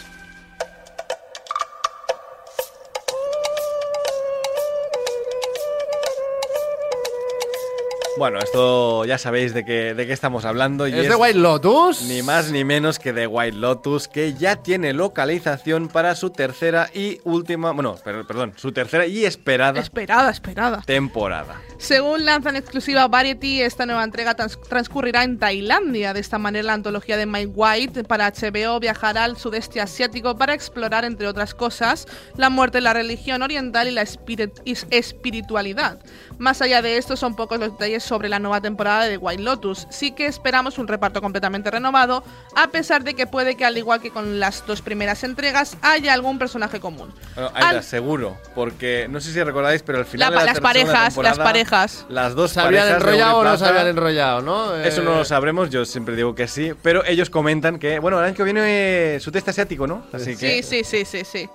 [8.16, 10.86] Bueno, esto ya sabéis de qué, de qué estamos hablando.
[10.86, 12.02] Y ¿Es de White Lotus?
[12.02, 16.88] Ni más ni menos que de White Lotus, que ya tiene localización para su tercera
[16.94, 17.72] y última.
[17.72, 20.82] Bueno, per- perdón, su tercera y esperada Esperada, esperada.
[20.86, 21.60] temporada.
[21.78, 26.14] Según lanza en exclusiva Variety, esta nueva entrega trans- transcurrirá en Tailandia.
[26.14, 30.54] De esta manera, la antología de Mike White para HBO viajará al sudeste asiático para
[30.54, 35.98] explorar, entre otras cosas, la muerte, la religión oriental y la espirit- espiritualidad.
[36.38, 39.86] Más allá de esto, son pocos los detalles sobre la nueva temporada de White Lotus.
[39.90, 42.22] Sí que esperamos un reparto completamente renovado,
[42.54, 46.12] a pesar de que puede que, al igual que con las dos primeras entregas, haya
[46.12, 47.12] algún personaje común.
[47.34, 50.52] Bueno, Aida, Al- seguro, porque no sé si recordáis, pero al final La- de la
[50.52, 52.06] las parejas, las parejas.
[52.08, 54.76] Las dos ¿Se habían enrollado o no se habían enrollado, no?
[54.76, 58.18] Eso no Eh, lo sabremos, yo siempre digo que sí, pero ellos comentan que, bueno,
[58.18, 60.04] el año que viene eh, su test asiático, ¿no?
[60.12, 61.48] Así que Sí, sí, sí, sí, sí.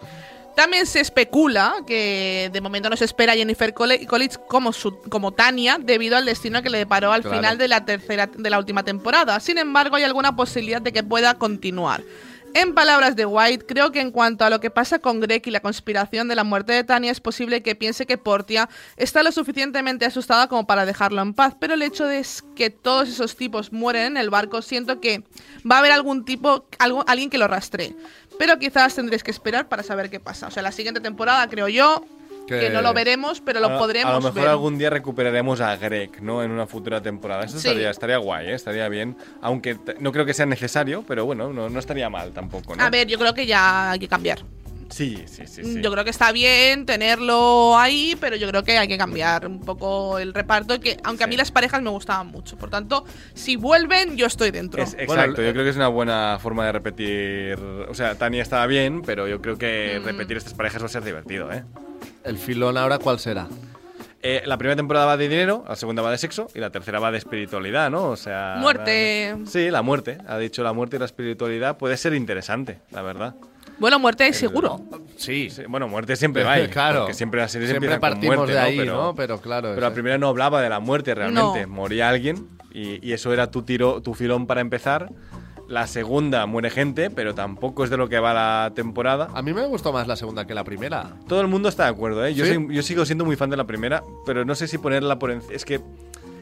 [0.59, 5.31] También se especula que de momento no se espera a Jennifer Coolidge como, su- como
[5.31, 7.37] Tania debido al destino que le deparó al Claro.
[7.37, 9.39] final de la tercera de la última temporada.
[9.39, 12.03] Sin embargo, hay alguna posibilidad de que pueda continuar.
[12.55, 15.51] En palabras de White, creo que en cuanto a lo que pasa con Greg y
[15.51, 19.31] la conspiración de la muerte de Tania, es posible que piense que Portia está lo
[19.31, 21.55] suficientemente asustada como para dejarlo en paz.
[21.59, 25.23] Pero el hecho de que todos esos tipos mueren en el barco, siento que
[25.69, 26.65] va a haber algún tipo,
[27.07, 27.95] alguien que lo rastree.
[28.39, 30.47] Pero quizás tendréis que esperar para saber qué pasa.
[30.47, 32.03] O sea, la siguiente temporada, creo yo,
[32.49, 34.47] Que- que, no lo veremos, pero lo a, podremos a lo mejor ver.
[34.49, 36.43] algún día recuperaremos a Greg, ¿no?
[36.43, 37.45] En una futura temporada.
[37.45, 37.67] Eso Sí.
[37.67, 38.53] estaría, estaría guay, ¿eh?
[38.55, 39.15] estaría bien.
[39.41, 42.83] Aunque no creo que sea necesario, pero bueno, no, no estaría mal tampoco, ¿no?
[42.83, 44.39] A ver, yo creo que ya hay que cambiar.
[44.89, 45.63] Sí, sí, sí.
[45.63, 45.81] sí.
[45.83, 49.59] Yo creo que está bien tenerlo ahí, pero yo creo que hay que cambiar un
[49.59, 50.79] poco el reparto.
[50.79, 51.37] Que, aunque a mí Sí.
[51.37, 52.57] las parejas me gustaban mucho.
[52.57, 54.81] Por tanto, si vuelven, yo estoy dentro.
[54.81, 57.59] Es- exacto, Bueno, yo creo que es una buena forma de repetir.
[57.87, 60.05] O sea, Tania estaba bien, pero yo creo que Mm.
[60.05, 61.63] repetir estas parejas va a ser divertido, ¿eh?
[62.29, 63.47] El filón ahora, ¿cuál será?
[64.21, 66.99] Eh, la primera temporada va de dinero, la segunda va de sexo y la tercera
[66.99, 68.09] va de espiritualidad, ¿no?
[68.09, 68.55] O sea.
[68.59, 69.35] Muerte.
[69.39, 70.17] la- sí, la muerte.
[70.27, 73.35] Ha dicho la muerte y la espiritualidad puede ser interesante, la verdad.
[73.79, 74.81] Bueno, muerte seguro.
[75.15, 75.49] Sí.
[75.49, 76.51] Sí, bueno, muerte siempre va.
[76.53, 76.99] ahí, claro.
[76.99, 78.65] Porque siempre las series Siempre empiezan con partimos muerte, de ¿no?
[78.65, 79.15] ahí, Pero- ¿no?
[79.15, 79.69] Pero claro.
[79.73, 81.61] Pero la primera no hablaba de la muerte realmente.
[81.65, 81.67] No.
[81.73, 85.09] Moría alguien y, y eso era tu tiro, tu filón para empezar.
[85.69, 89.29] La segunda muere gente, pero tampoco es de lo que va la temporada.
[89.35, 91.11] A mí me gustó más la segunda que la primera.
[91.27, 92.33] Todo el mundo está de acuerdo, ¿eh?
[92.33, 92.55] Yo, ¿Sí?
[92.55, 95.29] soy- yo sigo siendo muy fan de la primera, pero no sé si ponerla por
[95.29, 95.53] encima.
[95.53, 95.79] Es que,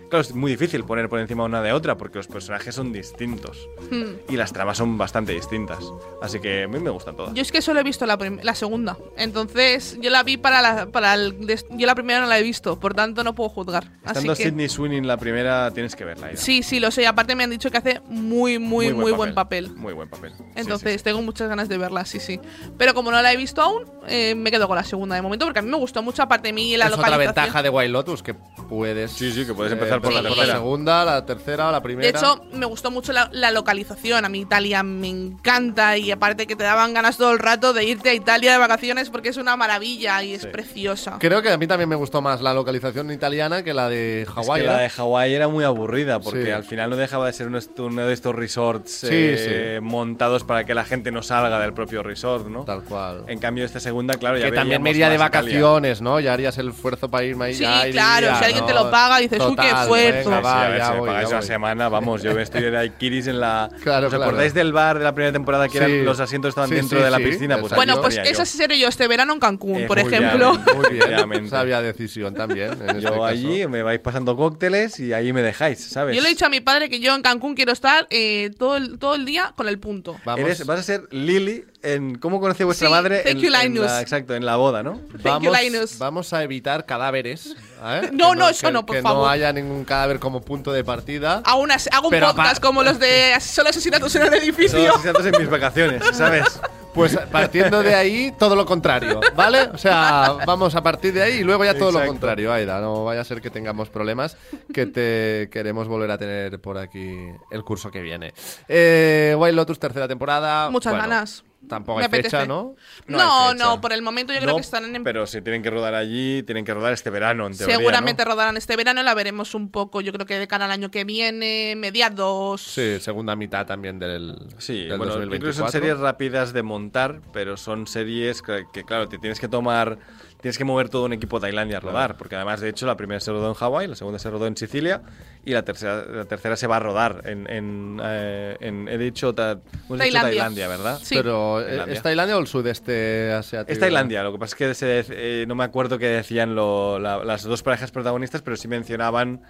[0.09, 3.67] claro, es muy difícil poner por encima una de otra porque los personajes son distintos
[3.91, 4.15] Hmm.
[4.29, 5.79] y las tramas son bastante distintas.
[6.21, 7.33] Así que a mí me gustan todas.
[7.33, 8.97] Yo es que solo he visto la, la segunda.
[9.17, 10.87] Entonces, yo la vi para la.
[10.87, 11.35] Para el,
[11.71, 13.91] yo la primera no la he visto, por tanto no puedo juzgar.
[14.05, 14.49] Estando Así que.
[14.49, 16.27] Sidney Sweeney en la primera, tienes que verla.
[16.27, 16.37] Aida.
[16.37, 17.05] Sí, sí, lo sé.
[17.07, 19.69] Aparte me han dicho que hace muy, muy, muy, buen papel.
[19.75, 20.33] Muy buen papel.
[20.55, 21.03] Entonces sí, sí.
[21.03, 22.39] tengo muchas ganas de verla, sí, sí.
[22.77, 25.45] Pero como no la he visto aún, eh, me quedo con la segunda de momento
[25.45, 27.35] porque a mí me gustó mucho, aparte de mí la es otra localización.
[27.35, 29.11] ventaja de White Lotus, que puedes.
[29.11, 32.11] Sí, sí, que puedes empezar por la segunda, la tercera la primera.
[32.11, 34.25] De hecho, me gustó mucho la, la localización.
[34.25, 37.83] A mí Italia me encanta y aparte que te daban ganas todo el rato de
[37.85, 40.47] irte a Italia de vacaciones porque es una maravilla y es Sí.
[40.51, 41.17] preciosa.
[41.19, 44.29] Creo que a mí también me gustó más la localización italiana que la de Es
[44.29, 44.61] Hawái.
[44.61, 44.83] que la ¿eh?
[44.83, 46.51] de Hawái era muy aburrida porque Sí.
[46.51, 47.59] al final no dejaba de ser uno,
[48.05, 52.47] de estos resorts Sí, eh, montados para que la gente no salga del propio resort,
[52.47, 52.63] ¿no?
[52.63, 53.23] Tal cual.
[53.27, 55.39] En cambio, esta segunda, claro, ya que también me iría de Italia.
[55.41, 56.19] vacaciones, ¿no?
[56.19, 57.53] Ya harías el esfuerzo para irme ahí.
[57.55, 60.29] Sí, ya claro, iría, si alguien te lo paga, dices, uy, qué esfuerzo.
[60.29, 61.47] venga, Sí, va, a ver, ya si me voy, pagáis ya una voy.
[61.47, 63.69] semana, vamos, yo estoy de Daiquiris en la...
[63.83, 66.75] Claro, ¿Os acordáis del bar de la primera temporada que eran los asientos estaban Sí,
[66.75, 67.59] dentro sí, de la sí, piscina?
[67.59, 67.73] Pues.
[67.73, 70.53] Bueno, pues esa seré yo este verano en Cancún, Eh, por muy ejemplo.
[70.53, 70.77] bien.
[70.77, 70.89] Muy
[71.29, 71.49] bien.
[71.49, 72.73] Sabia decisión también.
[72.73, 73.25] en este Yo caso.
[73.25, 76.15] allí me vais pasando cócteles y ahí me dejáis, ¿sabes?
[76.15, 78.77] Yo le he dicho a mi padre que yo en Cancún quiero estar eh, todo,
[78.77, 80.15] el, todo el día con el punto.
[80.25, 82.15] Vamos, Eres- vas a ser Lily en...
[82.17, 83.17] ¿Cómo conocí a vuestra Sí, madre?
[83.23, 84.99] thank en, you, en la- exacto, en la boda, ¿no?
[85.23, 85.97] Thank you, vamos, Linus.
[85.99, 87.55] vamos a evitar cadáveres.
[87.83, 88.09] ¿eh?
[88.13, 89.29] No, Que no, eso que- no, por que no favor.
[89.29, 91.41] haya ningún cadáver como punto de partida.
[91.45, 94.89] Hago, una- hago un Pero podcast como los de solo asesinatos en el Son edificio.
[94.93, 96.59] asesinatos en mis vacaciones, ¿sabes?
[96.97, 99.69] Pues partiendo de ahí, todo lo contrario, ¿vale?
[99.71, 102.11] O sea, vamos a partir de ahí y luego ya todo lo Exacto.
[102.13, 102.81] contrario, Aida.
[102.81, 104.35] No vaya a ser que tengamos problemas,
[104.73, 107.15] que te queremos volver a tener por aquí
[107.51, 108.33] el curso que viene.
[108.67, 110.71] Eh, Wild Lotus, tercera temporada.
[110.71, 111.43] Muchas Bueno, ganas.
[111.67, 112.45] Tampoco Me hay fecha.
[112.45, 112.75] ¿no?
[113.07, 115.03] No No, por el momento yo creo que están en.
[115.03, 118.31] Pero si tienen que rodar allí, tienen que rodar este verano, en teoría, Seguramente ¿no?
[118.31, 121.03] rodarán este verano, la veremos un poco, yo creo que de cara al año que
[121.03, 122.61] viene, mediados.
[122.61, 125.63] Sí, segunda mitad también del, Sí, del bueno, yo creo que 2024.
[125.63, 129.97] son series rápidas de montar, pero son series que, que, claro, te tienes que tomar,
[130.41, 132.95] tienes que mover todo un equipo de Tailandia a rodar, porque además, de hecho, la
[132.95, 135.01] primera se rodó en Hawái, la segunda se rodó en Sicilia
[135.43, 139.33] y la tercera, la tercera se va a rodar en, en, eh, en- he dicho,
[139.33, 140.21] ta- hemos dicho Tailandia.
[140.21, 140.99] Tailandia, ¿verdad?
[141.01, 141.15] Sí.
[141.15, 141.93] Pero, ¿eh, Tailandia.
[141.95, 143.71] ¿es Tailandia o el sudeste asiático?
[143.73, 145.05] Es Tailandia, lo que pasa es que se-
[145.41, 149.41] eh, no me acuerdo qué decían lo- la- las dos parejas protagonistas, pero sí mencionaban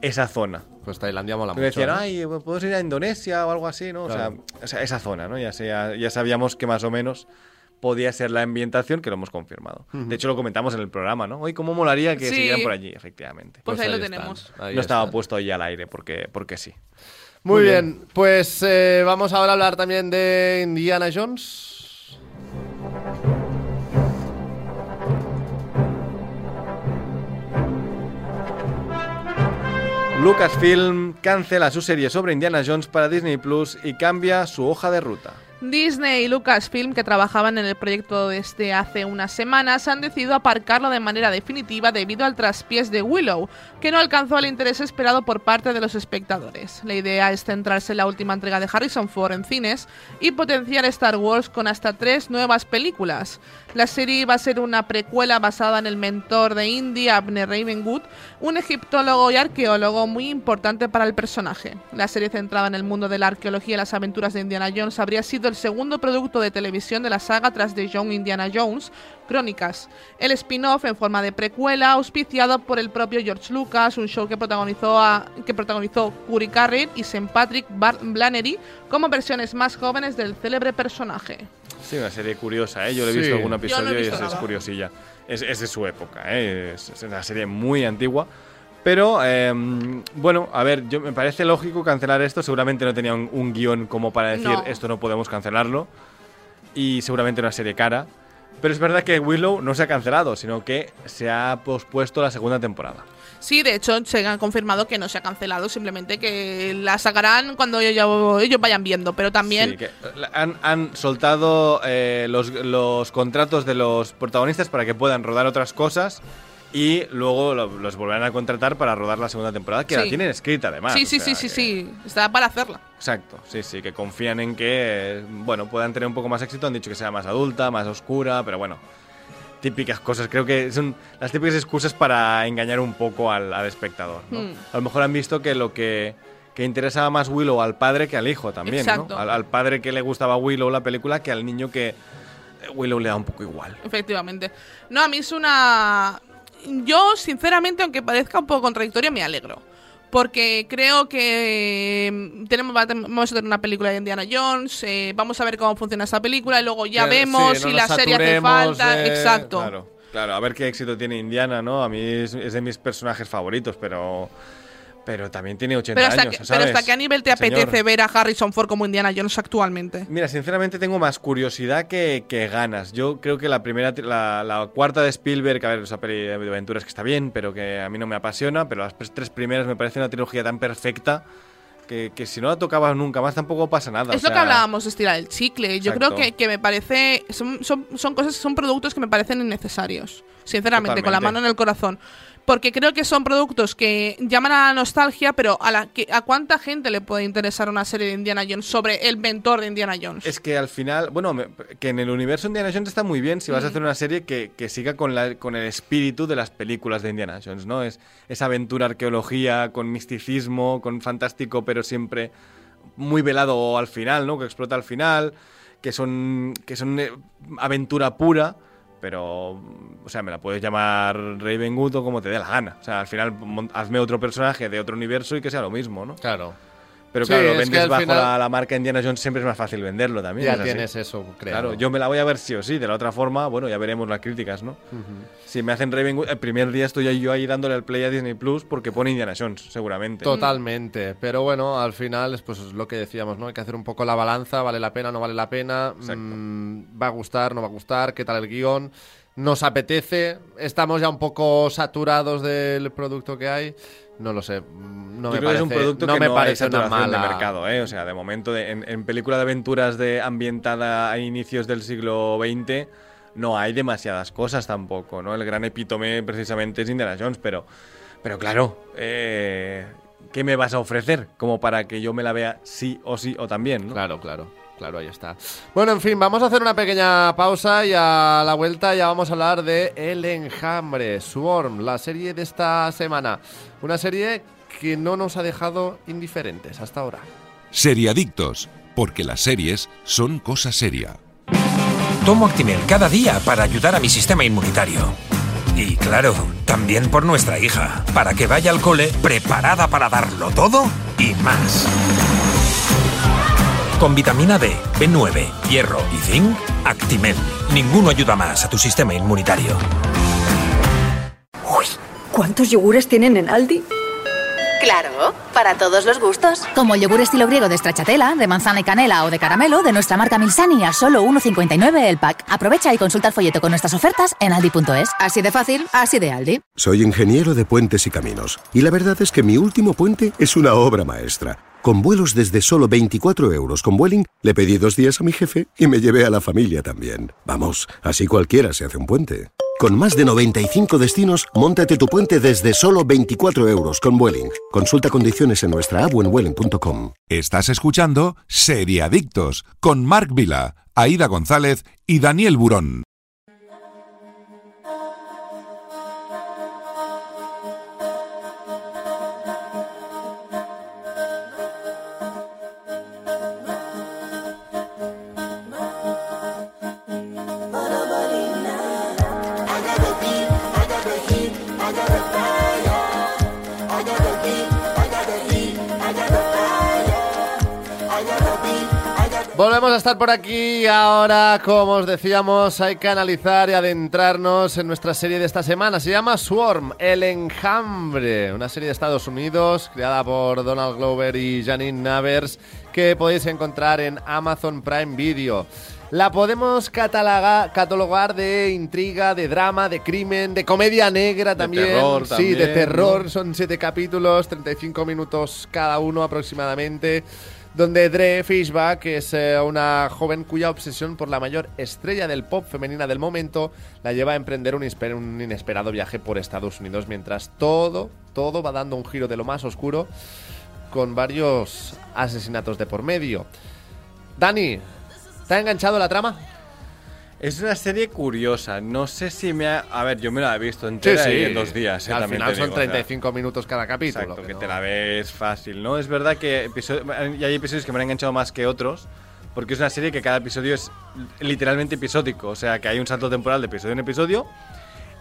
[0.00, 0.62] esa zona.
[0.84, 1.80] Pues Tailandia mola Me mucho.
[1.80, 2.00] decían, ¿no?
[2.00, 4.04] ay, podemos ir a Indonesia o algo así, ¿no?
[4.04, 4.44] O sea, Claro.
[4.62, 5.36] o sea, esa zona, ¿no?
[5.38, 7.26] Ya, sea, ya sabíamos que más o menos
[7.80, 9.86] podía ser la ambientación, que lo hemos confirmado.
[9.92, 11.40] De hecho, lo comentamos en el programa, ¿no?
[11.40, 12.34] Hoy, ¿cómo molaría que Sí.
[12.34, 12.88] siguieran por allí?
[12.88, 13.60] Efectivamente.
[13.64, 14.52] Pues, ahí, lo están, tenemos.
[14.58, 15.12] ahí no estaba están.
[15.12, 16.74] puesto ahí al aire, porque, porque sí.
[17.44, 22.18] Muy bien, pues eh, vamos ahora a hablar también de Indiana Jones.
[30.22, 35.00] Lucasfilm cancela su serie sobre Indiana Jones para Disney Plus y cambia su hoja de
[35.00, 35.32] ruta.
[35.60, 40.88] Disney y Lucasfilm, que trabajaban en el proyecto desde hace unas semanas, han decidido aparcarlo
[40.88, 43.48] de manera definitiva debido al traspiés de Willow,
[43.80, 46.82] que no alcanzó el interés esperado por parte de los espectadores.
[46.84, 49.88] La idea es centrarse en la última entrega de Harrison Ford en cines
[50.20, 53.40] y potenciar Star Wars con hasta tres nuevas películas.
[53.74, 58.02] La serie va a ser una precuela basada en el mentor de Indy, Abner Ravenwood,
[58.40, 61.76] un egiptólogo y arqueólogo muy importante para el personaje.
[61.92, 65.00] La serie centrada en el mundo de la arqueología y las aventuras de Indiana Jones
[65.00, 68.92] habría sido el segundo producto de televisión de la saga tras The Young Indiana Jones,
[69.26, 74.26] Crónicas, el spin-off en forma de precuela auspiciado por el propio George Lucas, un show
[74.28, 77.28] que protagonizó, a, que protagonizó Curry Carrey y St.
[77.32, 78.58] Patrick Bar- Blannery
[78.88, 81.38] como versiones más jóvenes del célebre personaje.
[81.82, 82.94] Sí, una serie curiosa, ¿eh?
[82.94, 83.18] Yo le he Sí.
[83.20, 84.90] visto algún Yo no he episodio y visto es, es curiosilla.
[85.26, 86.72] Es, es de su época, ¿eh?
[86.74, 88.26] Es, es una serie muy antigua.
[88.84, 89.52] Pero, eh,
[90.14, 92.42] bueno, a ver, yo me parece lógico cancelar esto.
[92.42, 94.64] Seguramente no tenía un, un guion como para decir No.
[94.64, 95.86] esto no podemos cancelarlo.
[96.74, 98.06] Y seguramente una serie cara.
[98.62, 102.30] Pero es verdad que Willow no se ha cancelado, sino que se ha pospuesto la
[102.30, 103.04] segunda temporada.
[103.40, 107.54] Sí, de hecho, se ha confirmado que no se ha cancelado, simplemente que la sacarán
[107.54, 109.12] cuando ellos, ellos vayan viendo.
[109.12, 109.70] Pero también.
[109.70, 114.94] Sí, que la- han, han soltado eh, los, los contratos de los protagonistas para que
[114.94, 116.20] puedan rodar otras cosas
[116.72, 120.28] y luego lo- los volverán a contratar para rodar la segunda temporada, que la tienen
[120.28, 120.92] escrita además.
[120.92, 121.94] sí, sí, sí, sí, que- sí.
[122.04, 122.80] Está para hacerla.
[122.96, 126.66] Exacto, sí, sí, que confían en que, bueno, puedan tener un poco más éxito.
[126.66, 128.76] Han dicho que sea más adulta, más oscura, pero bueno,
[129.60, 130.28] típicas cosas.
[130.28, 134.22] Creo que son las típicas excusas para engañar un poco al, al espectador.
[134.30, 134.40] ¿no?
[134.40, 134.52] Hmm.
[134.72, 136.14] A lo mejor han visto que lo que,
[136.54, 138.92] que interesaba más Willow al padre que al hijo también, ¿no?
[138.92, 139.16] Exacto.
[139.18, 141.94] Al, al padre que le gustaba Willow la película que al niño que eh,
[142.74, 143.76] Willow le da un poco igual.
[143.84, 144.50] Efectivamente.
[144.90, 146.20] No, a mí es una.
[146.66, 149.60] Yo, sinceramente, aunque parezca un poco contradictorio, me alegro.
[150.10, 155.38] Porque creo que mm, tenemos, vamos a tener una película de Indiana Jones, eh, vamos
[155.40, 157.88] a ver cómo funciona esa película y luego ya Que- vemos sí, no si la
[157.88, 158.96] serie hace falta.
[158.96, 159.58] de- Exacto.
[159.58, 161.84] Claro, claro, a ver qué éxito tiene Indiana, ¿no?
[161.84, 164.30] A mí es, es de mis personajes favoritos, pero
[165.08, 166.66] pero también tiene 80 Pero hasta, años, que- ¿sabes?
[166.66, 167.82] pero hasta qué nivel te apetece Señor.
[167.82, 170.04] ver a Harrison Ford como Indiana Jones actualmente.
[170.10, 172.92] Mira, sinceramente tengo más curiosidad que, que ganas.
[172.92, 176.34] Yo creo que la primera, la, la cuarta de Spielberg, a ver, esa peli de
[176.34, 179.66] aventuras que está bien, pero que a mí no me apasiona, pero las tres primeras
[179.66, 181.24] me parece una trilogía tan perfecta
[181.86, 184.12] que, que si no la tocabas nunca más tampoco pasa nada.
[184.12, 185.80] Es o lo que hablábamos de estirar el chicle.
[185.80, 187.24] Yo creo que, que me parece.
[187.30, 190.22] Son, son, son cosas, son productos que me parecen innecesarios.
[190.44, 191.98] Sinceramente, con la mano en el corazón.
[192.48, 196.22] Porque creo que son productos que llaman a la nostalgia, pero a, la, que, ¿a
[196.22, 199.96] cuánta gente le puede interesar una serie de Indiana Jones sobre el mentor de Indiana
[200.00, 200.24] Jones?
[200.24, 203.42] Es que al final, bueno, me- que en el universo Indiana Jones está muy bien
[203.42, 206.36] si vas a hacer una serie que, que siga con, la, con el espíritu de
[206.36, 207.82] las películas de Indiana Jones, ¿no?
[207.82, 212.30] Es esa aventura, arqueología, con misticismo, con fantástico, pero siempre
[212.96, 214.38] muy velado al final, ¿no?
[214.38, 215.34] Que explota al final,
[215.82, 217.10] que son, que son eh,
[217.58, 218.56] aventura pura,
[219.00, 219.50] pero,
[220.04, 222.76] o sea, me la puedes llamar Ravenwood o como te dé la gana.
[222.80, 223.34] O sea, al final
[223.72, 226.16] hazme otro personaje de otro universo y que sea lo mismo, ¿no?
[226.16, 226.54] Claro.
[227.12, 229.40] Pero Sí, claro, lo es que vendes bajo final- la, la marca Indiana Jones siempre
[229.40, 230.44] es más fácil venderlo también.
[230.46, 230.68] Ya es así.
[230.70, 231.52] tienes eso, creo.
[231.52, 232.78] Claro, yo me la voy a ver sí o sí.
[232.78, 234.76] De la otra forma, bueno, ya veremos las críticas, ¿no?
[235.46, 238.34] Si me hacen Ravenwood, el primer día estoy yo ahí dándole al play a Disney
[238.34, 240.22] Plus porque pone Indiana Jones, seguramente.
[240.24, 243.46] Totalmente, pero bueno, al final es pues es lo que decíamos, ¿no?
[243.46, 246.20] Hay que hacer un poco la balanza, vale la pena, no vale la pena, Exacto.
[246.22, 248.92] mm, va a gustar, no va a gustar, qué tal el guion,
[249.36, 253.74] nos apetece, estamos ya un poco saturados del producto que hay,
[254.18, 256.20] no lo sé, mm, no Yo me creo que parece, es un producto no que
[256.20, 257.80] me no hay parece una mala de mercado, ¿eh?
[257.82, 261.82] O sea, de momento, de- en, en película de aventuras de ambientada a inicios del
[261.82, 262.86] siglo XX,
[263.34, 265.34] no hay demasiadas cosas tampoco, ¿no?
[265.34, 267.64] El gran epítome precisamente es Indiana Jones, pero,
[268.22, 269.86] pero claro, eh,
[270.32, 271.28] ¿qué me vas a ofrecer?
[271.36, 273.92] Como para que yo me la vea sí o sí o también, ¿no?
[273.94, 275.36] Claro, claro, claro, ahí está.
[275.74, 279.30] Bueno, en fin, vamos a hacer una pequeña pausa y a la vuelta ya vamos
[279.30, 283.38] a hablar de El Enjambre, Swarm, la serie de esta semana.
[283.80, 284.42] Una serie
[284.80, 287.20] que no nos ha dejado indiferentes hasta ahora.
[287.70, 291.16] Seriadictos, porque las series son cosa seria.
[292.24, 295.12] Tomo Actimel cada día para ayudar a mi sistema inmunitario.
[295.76, 300.90] Y claro, también por nuestra hija, para que vaya al cole preparada para darlo todo
[301.18, 301.86] y más.
[304.00, 307.36] Con vitamina D, B9, hierro y zinc, Actimel.
[307.72, 309.76] Ninguno ayuda más a tu sistema inmunitario.
[312.38, 313.82] ¿Cuántos yogures tienen en Aldi?
[314.80, 316.62] Claro, para todos los gustos.
[316.72, 319.90] Como el yogur estilo griego de stracciatella, de manzana y canela o de caramelo de
[319.90, 322.44] nuestra marca Milsani a solo 1,59 el pack.
[322.48, 325.10] Aprovecha y consulta el folleto con nuestras ofertas en aldi.es.
[325.18, 326.60] Así de fácil, así de Aldi.
[326.76, 328.60] Soy ingeniero de puentes y caminos.
[328.72, 331.58] Y la verdad es que mi último puente es una obra maestra.
[331.82, 335.66] Con vuelos desde solo 24 euros con Vueling, le pedí dos días a mi jefe
[335.76, 337.32] y me llevé a la familia también.
[337.44, 339.50] Vamos, así cualquiera se hace un puente.
[339.78, 344.50] Con más de 95 destinos, móntate tu puente desde solo 24 euros con Vueling.
[344.72, 347.12] Consulta condiciones en nuestra vueling.com.
[347.28, 353.04] Estás escuchando Seriadictos con Marc Vila, Aida González y Daniel Burón.
[379.88, 380.86] Volvemos a estar por aquí.
[380.86, 385.98] Ahora, como os decíamos, hay que analizar y adentrarnos en nuestra serie de esta semana.
[385.98, 391.64] Se llama Swarm, El Enjambre, una serie de Estados Unidos creada por Donald Glover y
[391.64, 392.58] Janine Navers
[392.92, 395.66] que podéis encontrar en Amazon Prime Video.
[396.10, 401.86] La podemos catalogar, catalogar de intriga, de drama, de crimen, de comedia negra también.
[401.86, 403.24] terror sí, de también, terror.
[403.24, 403.30] ¿no?
[403.30, 407.24] Son siete capítulos, 35 minutos cada uno aproximadamente
[407.78, 412.66] donde Dre Fishback es eh, una joven cuya obsesión por la mayor estrella del pop
[412.68, 413.70] femenina del momento
[414.02, 414.82] la lleva a emprender un,
[415.40, 419.62] inesperado viaje por Estados Unidos mientras todo, todo va dando un giro de lo más
[419.62, 420.08] oscuro
[420.90, 423.46] con varios asesinatos de por medio.
[424.36, 424.80] Dani,
[425.46, 426.36] ¿te ha enganchado la trama?
[427.40, 428.80] Es una serie curiosa.
[428.80, 429.84] No sé si me ha.
[429.92, 432.08] A ver, yo me la he visto entera y en dos días.
[432.08, 434.22] eh, Al final son digo, o sea, 35 minutos cada capítulo.
[434.24, 435.98] Exacto, que no- te la ves fácil, ¿no?
[435.98, 436.68] Es verdad que
[437.38, 439.06] y hay episodios que me han enganchado más que otros,
[439.54, 440.90] porque es una serie que cada episodio es
[441.38, 444.44] literalmente episódico, o sea, que hay un salto temporal de episodio en episodio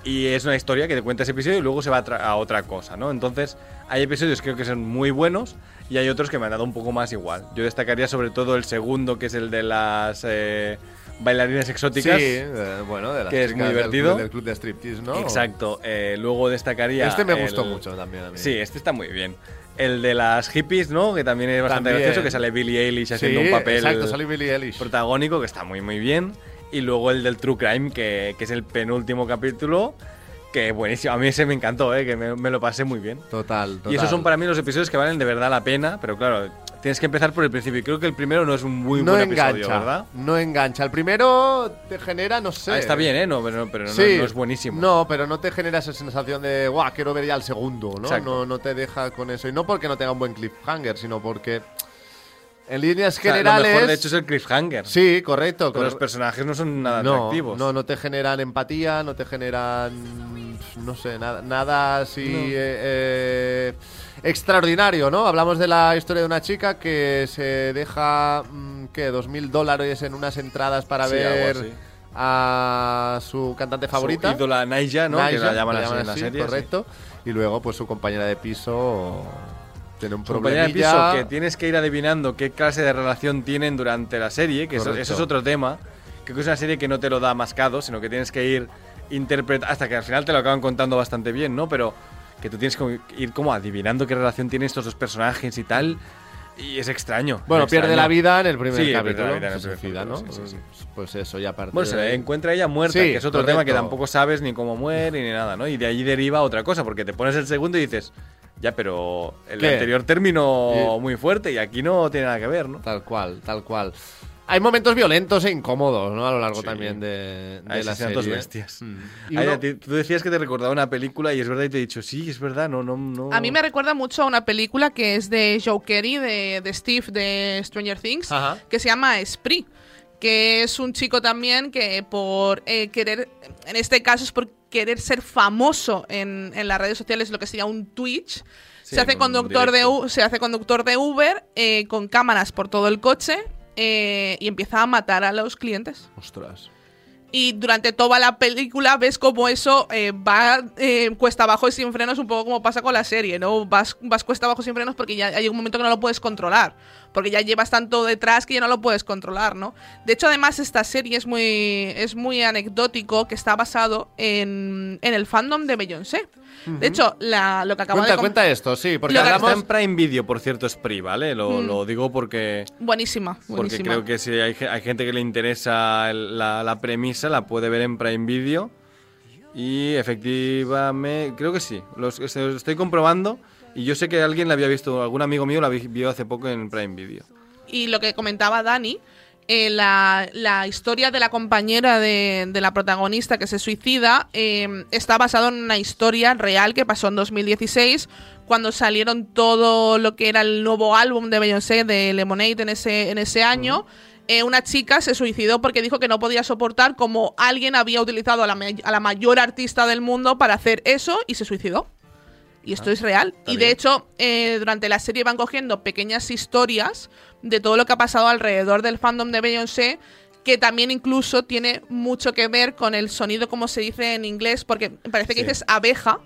[0.03, 2.36] y es una historia que te cuenta ese episodio y luego se va a, a
[2.38, 3.12] otra cosa, ¿no?
[3.12, 3.58] Entonces,
[3.89, 5.56] hay episodios que creo que son muy buenos
[5.89, 7.45] y hay otros que me han dado un poco más igual.
[7.56, 10.77] Yo destacaría sobre todo el segundo, que es el de las eh,
[11.19, 12.17] bailarinas exóticas.
[12.17, 14.15] Sí, eh, bueno, de las que es muy divertido.
[14.15, 15.19] Del, club de striptease, ¿no?
[15.19, 15.80] Exacto.
[15.84, 17.08] Eh, luego destacaría.
[17.08, 18.38] Este me el- gustó mucho también a mí.
[18.38, 19.36] Sí, este está muy bien.
[19.77, 21.13] El de las hippies, ¿no?
[21.13, 22.08] Que también es bastante También.
[22.08, 24.77] gracioso, que sale Billie Eilish haciendo Sí, un papel Exacto, sale Billie Eilish.
[24.80, 26.34] protagónico, que está muy, muy bien.
[26.71, 29.93] Y luego el del True Crime, que, que es el penúltimo capítulo,
[30.51, 31.13] que buenísimo.
[31.13, 32.06] A mí ese me encantó, ¿eh?
[32.08, 33.19] Que me, me lo pasé muy bien.
[33.30, 33.93] Total, total.
[33.93, 36.49] Y esos son para mí los episodios que valen de verdad la pena, pero claro,
[36.81, 37.79] tienes que empezar por el principio.
[37.79, 40.05] Y creo que el primero no es un muy no buen engancha, episodio, ¿verdad?
[40.13, 40.83] No engancha.
[40.83, 42.71] El primero te genera, no sé.
[42.71, 43.27] Ah, está bien, ¿eh?
[43.27, 44.79] No, pero, pero no- es buenísimo.
[44.79, 48.07] No, pero no te genera esa sensación de, guau, quiero ver ya el segundo, ¿no?
[48.07, 48.29] Exacto.
[48.29, 49.47] No, no te deja con eso.
[49.47, 51.61] Y no porque no tenga un buen cliffhanger, sino porque
[52.69, 53.67] en líneas O sea, generales.
[53.67, 54.86] lo mejor, de hecho, es el cliffhanger.
[54.88, 55.71] Sí, correcto.
[55.71, 57.58] Pero los personajes no son nada no, atractivos.
[57.58, 62.39] no, no te generan empatía, no te generan, no sé, nada, nada así No.
[62.39, 63.73] eh, eh,
[64.23, 65.27] extraordinario, ¿no?
[65.27, 69.08] Hablamos de la historia de una chica que se deja, mm, ¿qué?
[69.08, 71.73] Dos mil dólares en unas entradas para Sí, algo ver así.
[72.15, 74.32] a su cantante favorita.
[74.32, 75.17] Su ídola Naija, ¿no?
[75.27, 76.41] que la llaman la así llaman en la así, serie.
[76.41, 76.45] sí.
[76.47, 76.86] correcto.
[77.25, 79.23] Y luego, pues su compañera de piso
[79.99, 83.77] tiene un compañera de piso que tienes que ir adivinando qué clase de relación tienen
[83.77, 85.01] durante la serie, que eso, Correcto.
[85.01, 85.77] eso es otro tema.
[86.23, 88.45] Creo que es una serie que no te lo da mascado, sino que tienes que
[88.45, 88.67] ir
[89.10, 91.69] interpretando, hasta que al final te lo acaban contando bastante bien, ¿no?
[91.69, 91.93] Pero
[92.41, 95.97] que tú tienes que ir como adivinando qué relación tienen estos dos personajes y tal.
[96.60, 97.41] Y es extraño.
[97.47, 98.01] Bueno, es pierde extraño.
[98.01, 99.27] la vida en el primer Sí, capítulo.
[99.27, 100.17] la vida en el primer suicida, ¿no?
[100.17, 100.57] sí, sí,
[100.95, 101.71] Pues eso, ya aparte.
[101.71, 103.83] Bueno, se la encuentra ella muerta, que es otro tema que correcto.
[103.83, 105.67] tampoco sabes ni cómo muere ni nada, ¿no?
[105.67, 108.12] Y de allí deriva otra cosa, porque te pones el segundo y dices,
[108.62, 109.74] ya, pero el ¿Qué?
[109.74, 112.80] anterior terminó Y- muy fuerte y aquí no tiene nada que ver, ¿no?
[112.80, 113.93] Tal cual, tal cual.
[114.50, 116.26] Hay momentos violentos e incómodos, ¿no?
[116.26, 116.65] A lo largo Sí.
[116.65, 118.15] también de, de Hay la serie.
[118.30, 118.82] bestias.
[118.82, 118.98] Mm.
[119.38, 121.82] Ay, uno- tú decías que te recordaba una película y es verdad y te he
[121.82, 123.30] dicho, sí, es verdad, no, no, no.
[123.34, 126.74] A mí me recuerda mucho a una película que es de Joe Kerry, de, de
[126.74, 128.58] Steve de Stranger Things, Ajá.
[128.70, 129.65] que se llama Spree,
[130.22, 133.28] que es un chico también que por eh, querer,
[133.65, 137.47] en este caso es por querer ser famoso en, en las redes sociales, lo que
[137.47, 138.43] sería un Twitch.
[138.84, 142.69] Sí, se, hace con conductor de, se hace conductor de Uber eh, con cámaras por
[142.69, 143.38] todo el coche
[143.75, 146.10] eh, y empieza a matar a los clientes.
[146.17, 146.71] Ostras.
[147.30, 150.63] Y durante toda la película ves cómo eso eh, va
[151.17, 153.65] cuesta abajo y sin frenos, un poco como pasa con la serie, ¿no?
[153.65, 156.21] Vas, vas cuesta abajo sin frenos porque ya hay un momento que no lo puedes
[156.21, 156.77] controlar.
[157.17, 159.73] Porque ya llevas tanto detrás que ya no lo puedes controlar, ¿no?
[160.06, 161.41] De hecho, además, esta serie es muy,
[161.95, 166.27] es muy anecdótico que está basado en, en el fandom de Beyoncé.
[166.67, 168.19] De hecho, la, lo que acabo Cuenta, de...
[168.19, 169.49] cuenta esto, sí, porque hablamos...
[169.49, 171.34] Está en Prime Video, por cierto, Spree, ¿vale?
[171.34, 171.65] Lo, Mm.
[171.65, 173.84] lo digo porque, Buenísima, porque buenísima.
[173.93, 177.67] creo que si hay, ge- hay gente que le interesa la, la premisa, la puede
[177.69, 178.69] ver en Prime Video.
[179.56, 181.82] Y efectivamente, creo que sí.
[181.95, 183.39] Los, estoy comprobando.
[183.77, 186.25] Y yo sé que alguien la había visto, algún amigo mío la vi- vio hace
[186.25, 187.23] poco en Prime Video.
[187.67, 188.99] Y lo que comentaba Dani,
[189.47, 194.67] eh, la, la historia de la compañera de, de la protagonista que se suicida eh,
[194.91, 198.09] está basado en una historia real que pasó en 2016
[198.47, 203.11] cuando salieron todo lo que era el nuevo álbum de Beyoncé de Lemonade en ese,
[203.11, 203.85] en ese año.
[204.29, 208.43] Eh, una chica se suicidó porque dijo que no podía soportar como alguien había utilizado
[208.43, 211.87] a la, a la mayor artista del mundo para hacer eso y se suicidó.
[212.67, 213.34] Y esto es real.
[213.47, 213.71] Y de bien.
[213.71, 217.10] hecho, eh, durante la serie van cogiendo pequeñas historias
[217.41, 219.99] de todo lo que ha pasado alrededor del fandom de Beyoncé,
[220.43, 224.65] que también incluso tiene mucho que ver con el sonido, como se dice en inglés,
[224.65, 225.45] porque parece que Sí.
[225.47, 226.19] dices abeja.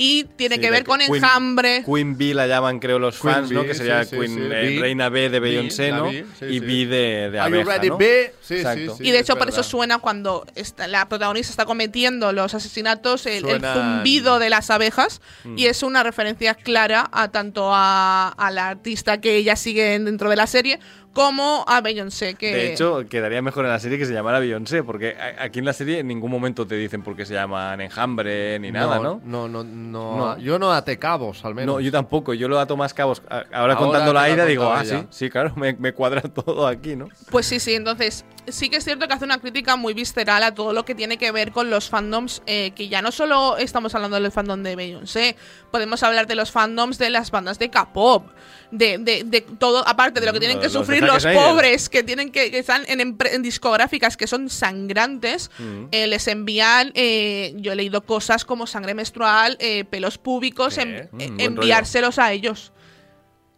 [0.00, 1.82] Y tiene Sí, que ver con Queen- enjambre.
[1.84, 3.64] Queen Bee la llaman, creo, los Queen fans, ¿no?
[3.64, 4.40] Que sería sí, sí, Queen, sí.
[4.44, 4.80] eh, Bee.
[4.80, 6.10] Reina B de Bee, Beyoncé, ¿no?
[6.12, 6.60] Y sí.
[6.60, 7.98] B de, de Are you abeja, ready, ¿no?
[8.40, 8.96] Sí, Exacto.
[8.96, 9.04] sí.
[9.06, 13.26] y de hecho es por eso suena cuando está- la protagonista está cometiendo los asesinatos
[13.26, 15.58] el, zumbido de las abejas Mm.
[15.58, 20.30] y es una referencia clara a tanto a, a la artista que ella sigue dentro
[20.30, 20.78] de la serie
[21.18, 24.82] como a Beyoncé que De hecho, quedaría mejor en la serie que se llamara Beyoncé,
[24.84, 27.80] porque a- aquí en la serie en ningún momento te dicen por qué se llaman
[27.80, 29.20] enjambre ni nada, ¿no?
[29.24, 30.38] No, no, no, No.
[30.38, 31.74] Yo no até cabos, al menos.
[31.76, 33.22] No, yo tampoco, yo lo ato más cabos.
[33.28, 36.94] Ahora, Ahora contando la ida digo, ah, sí, sí, claro, me, me cuadra todo aquí,
[36.96, 37.08] ¿no?
[37.30, 40.54] Pues sí, sí, entonces sí que es cierto que hace una crítica muy visceral a
[40.54, 43.94] todo lo que tiene que ver con los fandoms, eh, que ya no solo estamos
[43.94, 45.36] hablando del fandom de Beyoncé,
[45.70, 48.26] podemos hablar de los fandoms de las bandas de K-pop,
[48.70, 52.30] de, de, de todo, aparte de lo que tienen que sufrir los pobres que tienen
[52.30, 55.86] que, que están en, discográficas que son sangrantes, Mm.
[55.90, 59.56] eh, les envían, eh, yo he leído cosas como sangre menstrual,
[59.90, 61.34] pelos públicos, en- Mm, rollo.
[61.38, 62.72] enviárselos a ellos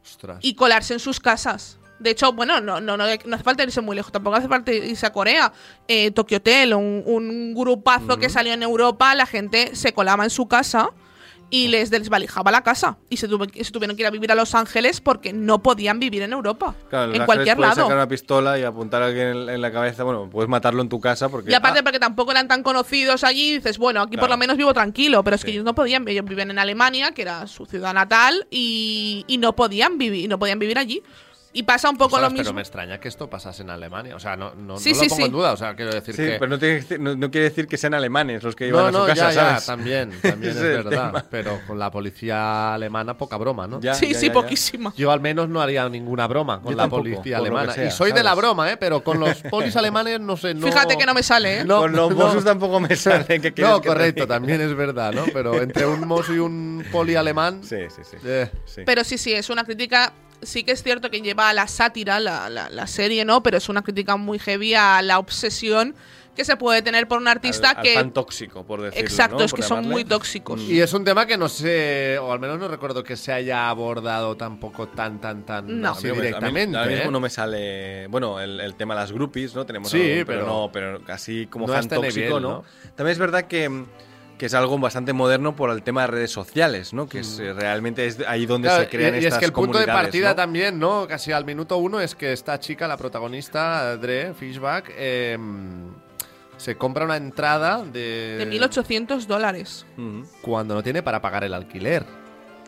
[0.04, 0.38] Ostras.
[0.42, 1.78] y colarse en sus casas.
[2.00, 4.72] De hecho, bueno, no, no, no, no hace falta irse muy lejos, tampoco hace falta
[4.72, 5.52] irse a Corea.
[5.86, 10.30] Eh, Tokyo Hotel, un, un grupazo que salió en Europa, la gente se colaba en
[10.30, 10.90] su casa
[11.52, 12.96] y les desvalijaba la casa.
[13.08, 15.98] Y se, tuve- se tuvieron que ir a vivir a Los Ángeles porque no podían
[15.98, 16.76] vivir en Europa.
[16.88, 17.82] Claro, en cualquier puedes lado.
[17.82, 20.04] sacar una pistola y apuntar a alguien en, en la cabeza.
[20.04, 21.50] Bueno, puedes matarlo en tu casa porque.
[21.50, 24.56] Y aparte ah, porque tampoco eran tan conocidos allí, dices, bueno, aquí por lo menos
[24.56, 27.66] vivo tranquilo, pero es que ellos no podían, ellos viven en Alemania, que era su
[27.66, 31.02] ciudad natal, y, y no podían vivir, no podían vivir allí.
[31.52, 32.52] Y pasa un poco lo Pero mismo.
[32.54, 34.14] me extraña que esto pasase en Alemania.
[34.14, 35.22] O sea, no, no, Sí, no sí, lo pongo sí.
[35.24, 35.52] en duda.
[35.52, 36.36] O sea, quiero decir sí, que.
[36.38, 38.92] pero no, tiene que decir- no- no quiere decir que sean alemanes los que iban
[38.92, 39.66] no, a su casa, ya, ya, ¿sabes?
[39.66, 40.90] también, también es verdad.
[41.08, 41.24] tema.
[41.28, 43.80] Pero con la policía alemana, poca broma, ¿no?
[43.80, 44.40] Ya, sí, ya, sí, ya, ya.
[44.40, 44.92] poquísima.
[44.96, 47.72] Yo al menos no haría ninguna broma con Yo la tampoco, policía alemana.
[47.72, 48.76] sea, y soy de la broma, ¿eh?
[48.76, 50.68] Pero con los polis alemanes no sé, no...
[50.68, 51.64] Fíjate que no me sale, ¿eh?
[51.64, 52.16] No, Con los no.
[52.16, 53.40] Mossos tampoco me sale.
[53.40, 55.24] ¿qué No, correcto, también es verdad, ¿no?
[55.32, 57.60] Pero entre un mozo y un poli alemán...
[57.64, 58.16] Sí, sí, sí.
[58.24, 58.82] eh, sí.
[58.86, 60.12] Pero sí, sí, es una crítica.
[60.42, 63.42] Sí que es cierto que lleva a la sátira la, la- la serie, ¿no?
[63.42, 65.94] Pero es una crítica muy heavy a la obsesión
[66.36, 67.94] que se puede tener por un artista Al- al que.
[67.94, 69.06] fan tóxico, por decirlo.
[69.06, 69.44] Exacto, ¿no?
[69.44, 69.92] es Por que son llamarle.
[69.92, 70.60] muy tóxicos.
[70.62, 73.68] Y es un tema que no sé, o al menos no recuerdo que se haya
[73.68, 75.90] abordado tampoco tan, tan, tan No.
[75.90, 76.78] así A mí, hombre, a mí directamente.
[76.78, 77.12] ahora mismo ¿eh?
[77.12, 78.06] no me sale.
[78.06, 79.66] Bueno, el, el tema de las groupies, ¿no?
[79.66, 82.48] Tenemos Sí, algo, pero- no, pero casi como no este tóxico, nivel, ¿no?
[82.50, 82.64] ¿no?
[82.94, 83.84] También es verdad que,
[84.40, 87.06] que es algo bastante moderno por el tema de redes sociales, ¿no?
[87.06, 88.70] Que es, eh, realmente es ahí donde Mm.
[88.70, 90.34] Claro, se crean y, y estas es que el punto de partida ¿no?
[90.34, 91.06] también, ¿no?
[91.06, 95.36] Casi al minuto uno es que esta chica, la protagonista, Dre, Fishback, eh,
[96.56, 98.36] se compra una entrada de...
[98.38, 99.84] De 1800 dólares.
[100.40, 102.04] Cuando no tiene para pagar el alquiler.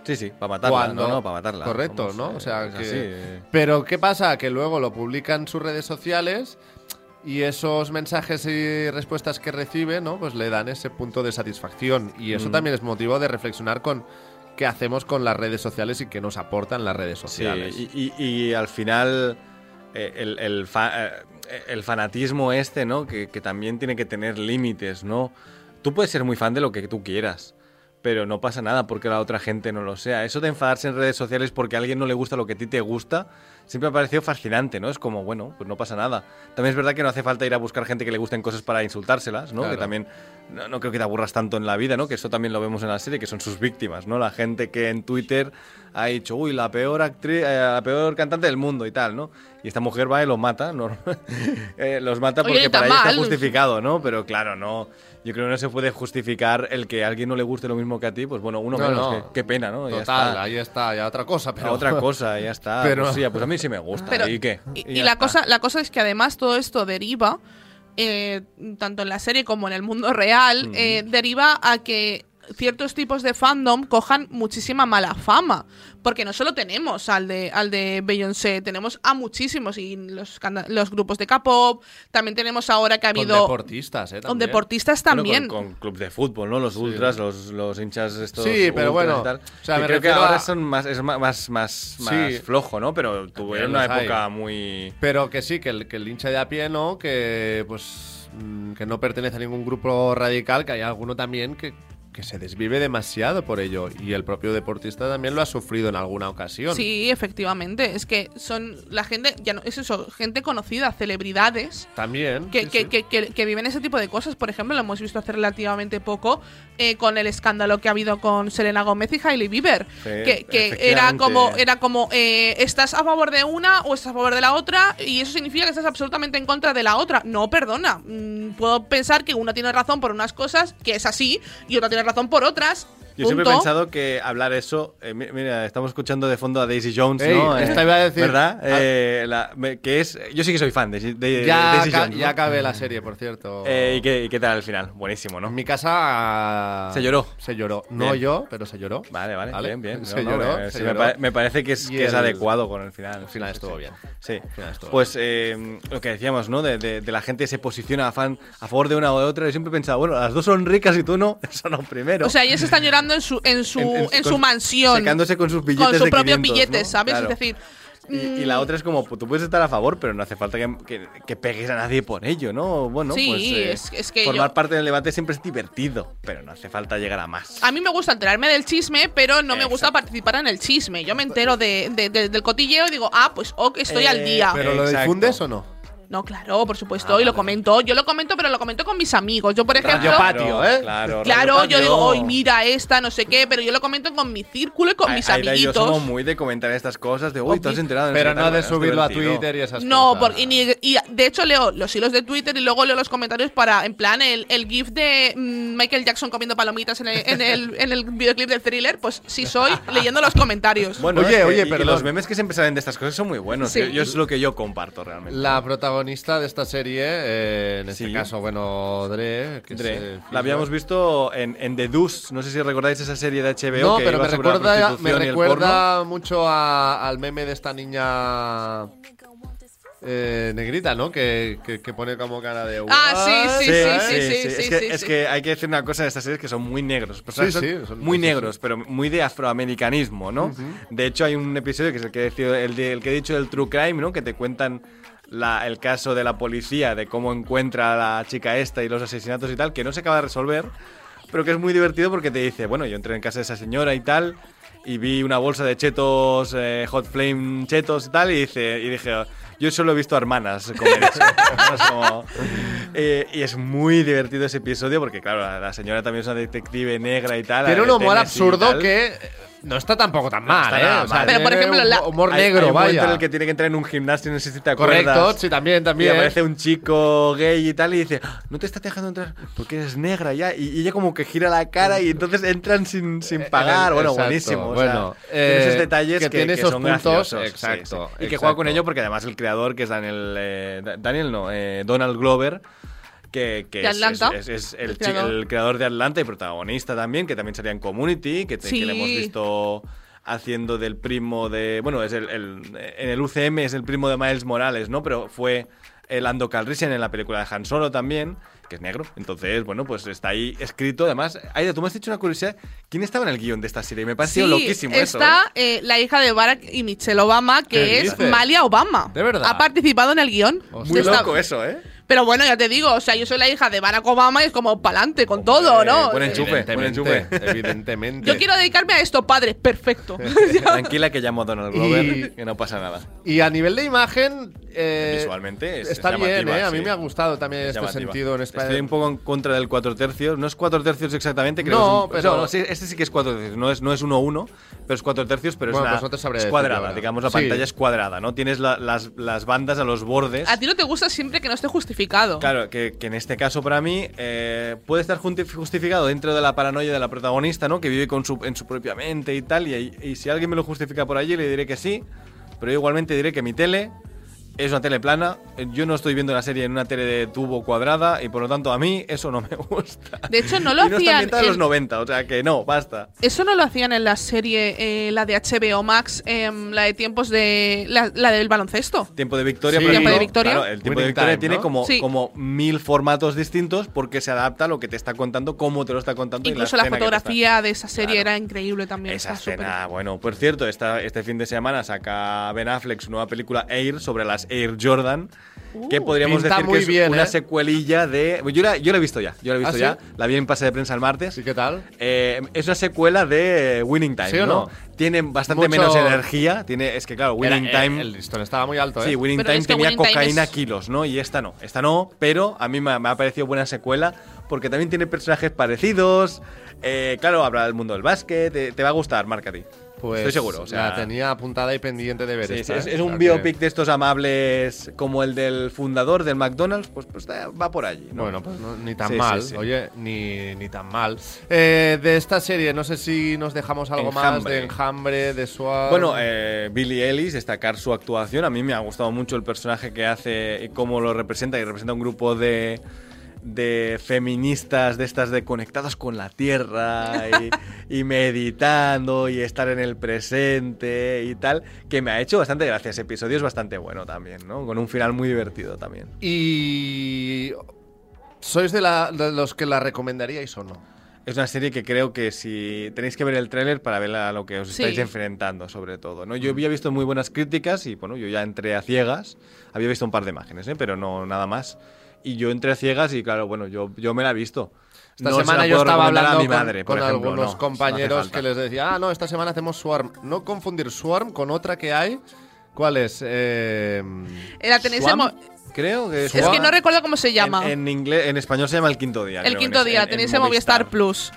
[0.04, 1.64] Sí, sí, para matarla, Cuando- no, no, para matarla.
[1.64, 2.30] Correcto, Vamos, ¿no?
[2.32, 3.40] eh, O sea, que- así, eh.
[3.50, 4.36] Pero ¿qué pasa?
[4.36, 6.58] Que luego lo publica en sus redes sociales
[7.24, 10.18] y esos mensajes y respuestas que recibe, ¿no?
[10.18, 12.12] Pues le dan ese punto de satisfacción.
[12.18, 12.52] Y eso Mm.
[12.52, 14.04] también es motivo de reflexionar con
[14.56, 17.76] qué hacemos con las redes sociales y qué nos aportan las redes Sí, sociales.
[17.78, 19.38] y, y- y al final
[19.94, 21.10] eh, el, el fa- eh,
[21.68, 23.06] el fanatismo este, ¿no?
[23.06, 25.32] Que, que también tiene que tener límites, ¿no?
[25.82, 27.54] Tú puedes ser muy fan de lo que tú quieras,
[28.00, 30.24] pero no pasa nada porque la otra gente no lo sea.
[30.24, 32.56] Eso de enfadarse en redes sociales porque a alguien no le gusta lo que a
[32.56, 33.28] ti te gusta,
[33.66, 34.88] siempre me ha parecido fascinante, ¿no?
[34.88, 36.24] Es como, bueno, pues no pasa nada.
[36.54, 38.62] También es verdad que no hace falta ir a buscar gente que le gusten cosas
[38.62, 39.62] para insultárselas, ¿no?
[39.62, 39.74] Claro.
[39.76, 40.06] Que también
[40.52, 42.08] no, no creo que te aburras tanto en la vida, ¿no?
[42.08, 44.18] Que eso también lo vemos en la serie, que son sus víctimas, ¿no?
[44.18, 45.52] La gente que en Twitter
[45.94, 49.30] ha dicho, uy, la peor actriz, eh, la peor cantante del mundo y tal, ¿no?
[49.62, 50.90] Y esta mujer va y los mata, ¿no?
[51.78, 54.00] Eh, los mata Oye, porque tan para ella está justificado, ¿no?
[54.02, 54.88] Pero claro, no.
[55.24, 57.76] Yo creo que no se puede justificar el que a alguien no le guste lo
[57.76, 59.26] mismo que a ti, pues bueno, uno No, menos, no.
[59.28, 59.88] qué, qué pena, ¿no?
[59.88, 60.42] Ya Total, está.
[60.42, 61.54] ahí está, ya otra cosa.
[61.54, 62.82] Pero A otra cosa, ya está.
[62.84, 64.08] Pero- Pues sí, pues a mí sí me gusta.
[64.08, 64.60] Pero- ¿Y qué?
[64.74, 65.18] Y, la, está.
[65.18, 67.38] cosa, la cosa es que además todo esto deriva,
[67.96, 68.42] eh,
[68.78, 72.24] tanto en la serie como en el mundo real, eh, deriva a que
[72.56, 75.66] ciertos tipos de fandom cojan muchísima mala fama.
[76.02, 80.90] Porque no solo tenemos al de, al de Beyoncé, tenemos a muchísimos y los, los
[80.90, 83.40] grupos de K-pop, también tenemos ahora que ha con habido...
[83.42, 84.16] deportistas, ¿eh?
[84.16, 84.48] Con También.
[84.48, 85.48] deportistas Bueno, también.
[85.48, 86.58] con, con club de fútbol, ¿no?
[86.60, 88.44] Los ultras, los, los hinchas estos.
[88.44, 89.36] Sí, pero bueno, y tal.
[89.36, 92.38] o sea, Que me creo que ahora a- son más, es más, más, más, Sí.
[92.44, 92.92] flojo, ¿no?
[92.94, 94.30] Pero tuvieron una época hay.
[94.30, 94.94] muy.
[95.00, 96.98] Pero que sí, que el, que el hincha de a pie, ¿no?
[96.98, 101.74] Que pues mm, que no pertenece a ningún grupo radical, que hay alguno también que,
[102.12, 103.88] que se desvive demasiado por ello.
[104.02, 106.76] Y el propio deportista también lo ha sufrido en alguna ocasión.
[106.76, 107.94] Sí, efectivamente.
[107.94, 111.88] Es que son la gente, ya no, es eso, gente conocida, celebridades.
[111.94, 112.50] También.
[112.50, 112.84] que, sí, que, sí.
[112.86, 114.36] que, que- que viven ese tipo de cosas.
[114.36, 116.40] Por ejemplo, lo hemos visto hace relativamente poco
[116.78, 119.86] eh, con el escándalo que ha habido con Selena Gómez y Hailey Bieber.
[120.02, 124.10] Sí, que que era como, era como eh, estás a favor de una o estás
[124.10, 126.96] a favor de la otra y eso significa que estás absolutamente en contra de la
[126.96, 127.22] otra.
[127.24, 127.98] No, perdona.
[128.04, 131.88] Mm, puedo pensar que una tiene razón por unas cosas, que es así, y otra
[131.88, 132.86] tiene razón por otras.
[133.16, 134.96] Yo siempre he pensado que hablar eso.
[135.02, 137.58] eh, mi- mira, estamos escuchando de fondo a Daisy Jones, Ey, ¿no?
[137.58, 138.58] Eh, esta iba a decir- ¿Verdad?
[138.62, 138.66] Ah.
[138.70, 140.18] Eh, la- me- que es.
[140.34, 142.10] Yo sí que soy fan de, de- Ya, de Daisy Jones.
[142.10, 142.16] ¿no?
[142.16, 143.64] ya acabé la serie, por cierto.
[143.66, 144.90] Eh, ¿y, qué, y qué tal al final?
[144.94, 145.48] Buenísimo, ¿no?
[145.48, 146.90] En mi casa.
[146.92, 147.26] Se lloró.
[147.38, 147.84] Se lloró.
[147.90, 148.16] No Bien.
[148.22, 149.02] yo, pero se lloró.
[149.10, 149.68] Vale, vale, Vale.
[149.68, 150.06] bien, bien.
[150.06, 150.98] Se No, no, lloró, se sí, me, lloró.
[150.98, 153.14] pare- me parece que es, Y que es el- adecuado con el final.
[153.22, 153.78] Al final Sí, estuvo sí.
[153.78, 153.92] bien.
[154.20, 154.32] Sí.
[154.42, 156.62] Al final estuvo Pues eh, lo que decíamos, ¿no?
[156.62, 159.26] De, de- de la gente se posiciona a, fan, a favor de una o de
[159.26, 159.46] otra.
[159.46, 161.38] Yo siempre he pensado, bueno, las dos son ricas y tú no.
[161.50, 162.26] Eso no primero.
[162.26, 164.96] O sea, ellos están llorando en su, en su, En- en, en- su con- mansión.
[164.98, 166.90] secándose con sus billetes Con sus propios 500, billetes, ¿no?
[166.90, 167.12] ¿sabes?
[167.14, 167.30] Claro.
[167.30, 167.56] Es decir,
[168.08, 170.34] Y, y la otra es como, pues, tú puedes estar a favor, pero no hace
[170.34, 172.90] falta que, que- que pegues a nadie por ello, ¿no?
[172.90, 176.12] Bueno, Sí, pues eh, es- es que formar yo- parte del debate siempre es divertido,
[176.20, 177.62] pero no hace falta llegar a más.
[177.62, 181.04] a mí me gusta enterarme del chisme, pero no me gusta participar en el chisme.
[181.04, 184.08] Yo me entero de, de- de- del cotilleo y digo, ah, pues ok, estoy Eh,
[184.08, 184.50] al día.
[184.52, 185.00] ¿Pero lo Exacto.
[185.02, 185.71] difundes o no?
[186.12, 187.36] No, claro, por supuesto, Ah, y lo vale.
[187.36, 187.80] comento.
[187.80, 189.54] Yo lo comento, pero lo comento con mis amigos.
[189.54, 190.10] Yo, por ejemplo.
[190.10, 190.80] Radio Patio, ¿eh?
[190.82, 194.14] Claro, Claro, Radio yo digo, hoy mira esta, no sé qué, pero yo lo comento
[194.14, 195.74] con mi círculo y con A- mis Aida y yo amiguitos.
[195.86, 198.08] somos muy de comentar estas cosas, de, uy, ¿te has enterado?
[198.08, 199.08] no Pero no de subirlo a.
[199.08, 200.20] Twitter y esas No, cosas.
[200.20, 203.08] porque, y, ni- y de hecho leo los hilos de Twitter y luego leo los
[203.08, 207.22] comentarios para, en plan, el, el gif de mm, Michael Jackson comiendo palomitas en el,
[207.24, 211.00] en, el, en el videoclip del thriller, pues sí soy leyendo los comentarios.
[211.00, 211.86] Bueno, Oye, es que- oye, perdón.
[211.86, 213.70] los memes que siempre salen de estas cosas son muy buenos.
[213.70, 213.80] Sí.
[213.80, 215.38] Yo, yo es lo que yo comparto realmente.
[215.38, 218.12] La protagonista de esta serie, eh, en este Sí.
[218.12, 219.96] caso, bueno, Dre, que Dre.
[220.16, 223.50] eh, La habíamos visto en, en The Deuce, no sé si recordáis esa serie de
[223.54, 225.54] HBO No, que pero iba me sobre la recuerda, me prostitución y el porno.
[225.54, 228.86] recuerda mucho a- al meme de esta niña
[230.04, 231.12] eh, negrita, ¿no?
[231.12, 232.84] Que, que, que pone como cara de.
[232.88, 233.58] Ah, sí, "What?".
[233.60, 234.50] sí, Sí, sí, sí, sí, sí.
[234.50, 235.06] sí, Es, que, sí, es sí.
[235.06, 237.22] que hay que decir una cosa de estas series que son muy negros.
[237.32, 240.52] Sí, son son- muy negros, pero muy de afroamericanismo, ¿no?
[240.90, 243.10] De hecho, hay un episodio que es el que, he decido- el, de- el que
[243.10, 244.12] he dicho del True Crime, ¿no?
[244.12, 244.82] Que te cuentan
[245.32, 249.02] la- el caso de la policía, de cómo encuentra a la chica esta y los
[249.02, 250.66] asesinatos y tal, que no se acaba de resolver,
[251.30, 253.56] pero que es muy divertido porque te dice, bueno, yo entré en casa de esa
[253.56, 254.36] señora y tal,
[254.84, 258.88] y vi una bolsa de chetos, eh, hot flame chetos y tal, y, dice, y
[258.90, 259.24] dije,
[259.58, 261.20] yo solo he visto a hermanas comer eso.
[261.74, 262.24] Es como-
[262.94, 266.34] eh, y es muy divertido ese episodio porque, claro, la, la señora también es una
[266.34, 267.64] detective negra y tal.
[267.64, 269.12] Tiene un humor absurdo que
[269.64, 270.82] no está tampoco tan mal, está ¿eh?
[270.82, 271.26] nada O sea, mal.
[271.26, 273.04] Pero, por ejemplo, la- humor Hay- hay negro, un momento vaya.
[273.04, 275.84] en el que tiene que entrar en un gimnasio, si te Correcto, sí, también, Y
[275.84, 276.12] también.
[276.12, 279.76] aparece un chico gay y tal y dice, "Ah, no te estás dejando entrar porque
[279.78, 280.54] eres negra ya.
[280.54, 283.92] Y, y ella como que gira la cara y entonces entran sin, sin Eh, pagar.
[283.92, 284.62] eh, bueno, exacto, buenísimo.
[284.70, 288.10] o bueno, sea, esos eh, detalles que que, tiene que esos son puntos, graciosos, exacto,
[288.18, 288.24] sí.
[288.24, 291.30] Y que juega con ello porque además el creador, que es Daniel, eh, Da- Daniel
[291.32, 292.60] no, eh, Donald Glover,
[293.32, 295.30] que, es, Atlanta, es- es- es el, creador.
[295.32, 298.86] el creador de Atlanta y protagonista también, que también salía en Community, que, te- que
[298.86, 299.82] le hemos visto
[300.24, 301.80] haciendo del primo de.
[301.82, 302.62] Bueno, es el, el-
[302.98, 305.02] en el UCM es el primo de Miles Morales, ¿no?
[305.02, 305.66] Pero fue
[306.08, 308.36] el Ando Calrissian en la película de Han Solo también,
[308.68, 309.06] que es negro.
[309.16, 311.06] Entonces, bueno, pues está ahí escrito.
[311.06, 312.54] Además, Aida, tú me has dicho una curiosidad.
[312.90, 314.04] ¿Quién estaba en el guion de esta serie?
[314.04, 315.18] Me pareció Sí, loquísimo eso.
[315.18, 315.22] ¿eh?
[315.22, 318.30] está eh, la hija de Barack y Michelle Obama, ¿Qué que es dices?
[318.30, 319.10] Malia Obama.
[319.14, 319.48] ¿De verdad?
[319.48, 320.62] Ha participado en el guion.
[320.70, 321.02] Hostia.
[321.02, 321.78] Muy loco eso, ¿eh?
[322.12, 324.46] Pero bueno, ya te digo, o sea, yo soy la hija de Barack Obama y
[324.48, 326.10] es como pa'lante con todo, ¿no?
[326.10, 327.26] buen enchufe, buen enchufe.
[327.30, 328.26] Evidentemente.
[328.30, 330.18] Yo quiero dedicarme a esto, padre, perfecto.
[330.62, 333.00] Tranquila que llamo a Donald Glover, Y- que no pasa nada.
[333.24, 334.52] Y a nivel de imagen.
[334.74, 336.62] eh, Visualmente es- Está es bien, ¿eh?
[336.62, 336.84] A mí sí.
[336.84, 338.00] me ha gustado también Es este llamativa.
[338.12, 340.38] sentido en Estoy Spider un poco en contra del 4 tercios.
[340.38, 341.78] No es 4 tercios exactamente, creo.
[341.78, 343.56] No, que es un- pero- no, sí, este sí que es 4 tercios.
[343.56, 344.48] No es, no es 1-1,
[344.86, 346.92] pero es 4 tercios, pero Bueno, es, una- pues no te sabré es cuadrada.
[346.92, 347.38] Digamos, la Sí.
[347.38, 348.34] pantalla es cuadrada, ¿no?
[348.34, 350.46] Tienes la- las, las bandas a los bordes.
[350.48, 352.01] a ti no te gusta siempre que no esté justificado.
[352.38, 356.54] Claro, que, que en este caso para mí eh, puede estar justificado dentro de la
[356.54, 357.80] paranoia de la protagonista, ¿no?
[357.80, 359.68] Que vive con su, en su propia mente y tal.
[359.68, 362.02] Y, y si alguien me lo justifica por allí, le diré que sí.
[362.60, 363.90] Pero yo igualmente diré que mi tele
[364.58, 365.38] es una tele plana.
[365.72, 368.48] Yo no estoy viendo la serie en una tele de tubo cuadrada y por lo
[368.48, 370.20] tanto a mí eso no me gusta.
[370.30, 372.26] De hecho, no lo y no está hacían ambientada en los en- 90, o sea
[372.26, 373.08] que no, basta.
[373.20, 376.94] Eso no lo hacían en la serie, eh, la de HBO Max, em, la de
[376.94, 377.86] tiempos de.
[377.88, 379.06] La, la del baloncesto.
[379.14, 379.84] Tiempo de Victoria, Sí.
[379.84, 380.52] por Tiempo de ejemplo, Victoria.
[380.52, 381.60] claro, el tiempo de Victoria time, tiene ¿no?
[381.62, 382.00] como, Sí.
[382.00, 385.92] como mil formatos distintos porque se adapta a lo que te está contando, cómo te
[385.92, 386.48] lo está contando.
[386.48, 388.30] y Incluso la, que te está- fotografía de esa serie Claro.
[388.30, 389.14] era increíble también.
[389.14, 393.10] Esa está escena, bueno, por cierto, esta, este fin de semana saca Ben Affleck su
[393.10, 395.28] nueva película Air sobre las Air Jordan.
[395.88, 397.26] que podríamos pinta decir que es bien, una ¿eh?
[397.26, 398.42] secuelilla de.
[398.52, 399.98] Yo la, yo la he visto ya, yo la he visto ¿Ah, ya.
[399.98, 400.06] sí?
[400.18, 401.32] La vi en pase de prensa el martes.
[401.34, 401.82] ¿Sí qué tal?
[401.98, 404.68] Eh, es una secuela de eh, Winning Time, ¿Sí o no?
[404.96, 406.64] Tiene bastante Mucho- menos energía.
[406.66, 408.02] Tiene, es que claro, Winning Era- Time.
[408.02, 409.08] El, listón estaba muy alto, ¿eh?
[409.08, 411.06] Sí, Winning Pero Time es que tenía Winning Time cocaína es- kilos, ¿no?
[411.06, 411.54] Y esta no.
[411.62, 414.12] Esta no, pero a mí me, ha- me ha parecido buena secuela
[414.50, 416.42] porque también tiene personajes parecidos.
[416.82, 418.52] Eh, claro, habrá el mundo del básquet.
[418.52, 419.64] Te, te va a gustar, marca a ti.
[420.02, 422.90] Pues Estoy seguro, o sea- la tenía apuntada y pendiente de ver Sí, esta, sí,
[422.90, 423.02] es, ¿eh?
[423.02, 427.44] un que- biopic de estos amables como el del fundador del McDonald's, pues, pues eh,
[427.60, 428.08] va por allí.
[428.12, 428.24] ¿no?
[428.24, 431.18] Bueno, pues no- ni tan Sí, mal, oye, ni, ni tan mal.
[431.48, 435.90] Eh, de esta serie, no sé si nos dejamos algo más de enjambre, de Swarm.
[435.90, 438.44] Bueno, eh, Billy Ellis, destacar su actuación.
[438.44, 441.60] A mí me ha gustado mucho el personaje que hace y cómo lo representa.
[441.60, 442.80] Y representa un grupo de,
[443.42, 447.24] de feministas de estas de conectadas con la tierra
[447.88, 452.66] y, y meditando y estar en el presente y tal, que me ha hecho bastante
[452.66, 452.90] gracia.
[452.90, 454.64] Ese episodio es bastante bueno también, ¿no?
[454.66, 456.06] Con un final muy divertido también.
[456.20, 457.52] Y.
[458.40, 460.82] ¿Sois de, la- de los que la recomendaríais o no?
[461.24, 464.32] Es una serie que creo que si tenéis que ver el tráiler para ver a
[464.32, 464.82] lo que os Sí.
[464.82, 466.26] estáis enfrentando, sobre todo.
[466.26, 466.34] ¿no?
[466.34, 469.36] Yo había visto muy buenas críticas y bueno, yo ya entré a ciegas.
[469.72, 470.74] Había visto un par de imágenes, ¿eh?
[470.76, 471.78] pero no nada más.
[472.24, 474.72] Y yo entré a ciegas y claro, bueno, yo, yo me la he visto.
[475.16, 477.28] Esta No se semana la yo estaba hablando a mi con, madre, por con ejemplo,
[477.30, 478.36] algunos no, no compañeros falta.
[478.36, 480.12] que les decía, ah, no, esta semana hacemos Swarm.
[480.22, 482.18] No confundir Swarm con otra que hay.
[482.74, 483.22] ¿Cuál es?
[483.24, 484.02] Eh,
[484.62, 485.34] La tenéis en Swamp,
[485.74, 487.64] creo que Es que no recuerdo cómo se llama.
[487.66, 489.40] En, en inglés, en español se llama el quinto día.
[489.42, 491.32] el creo, quinto en- día, en- tenéis en en Movistar Plus.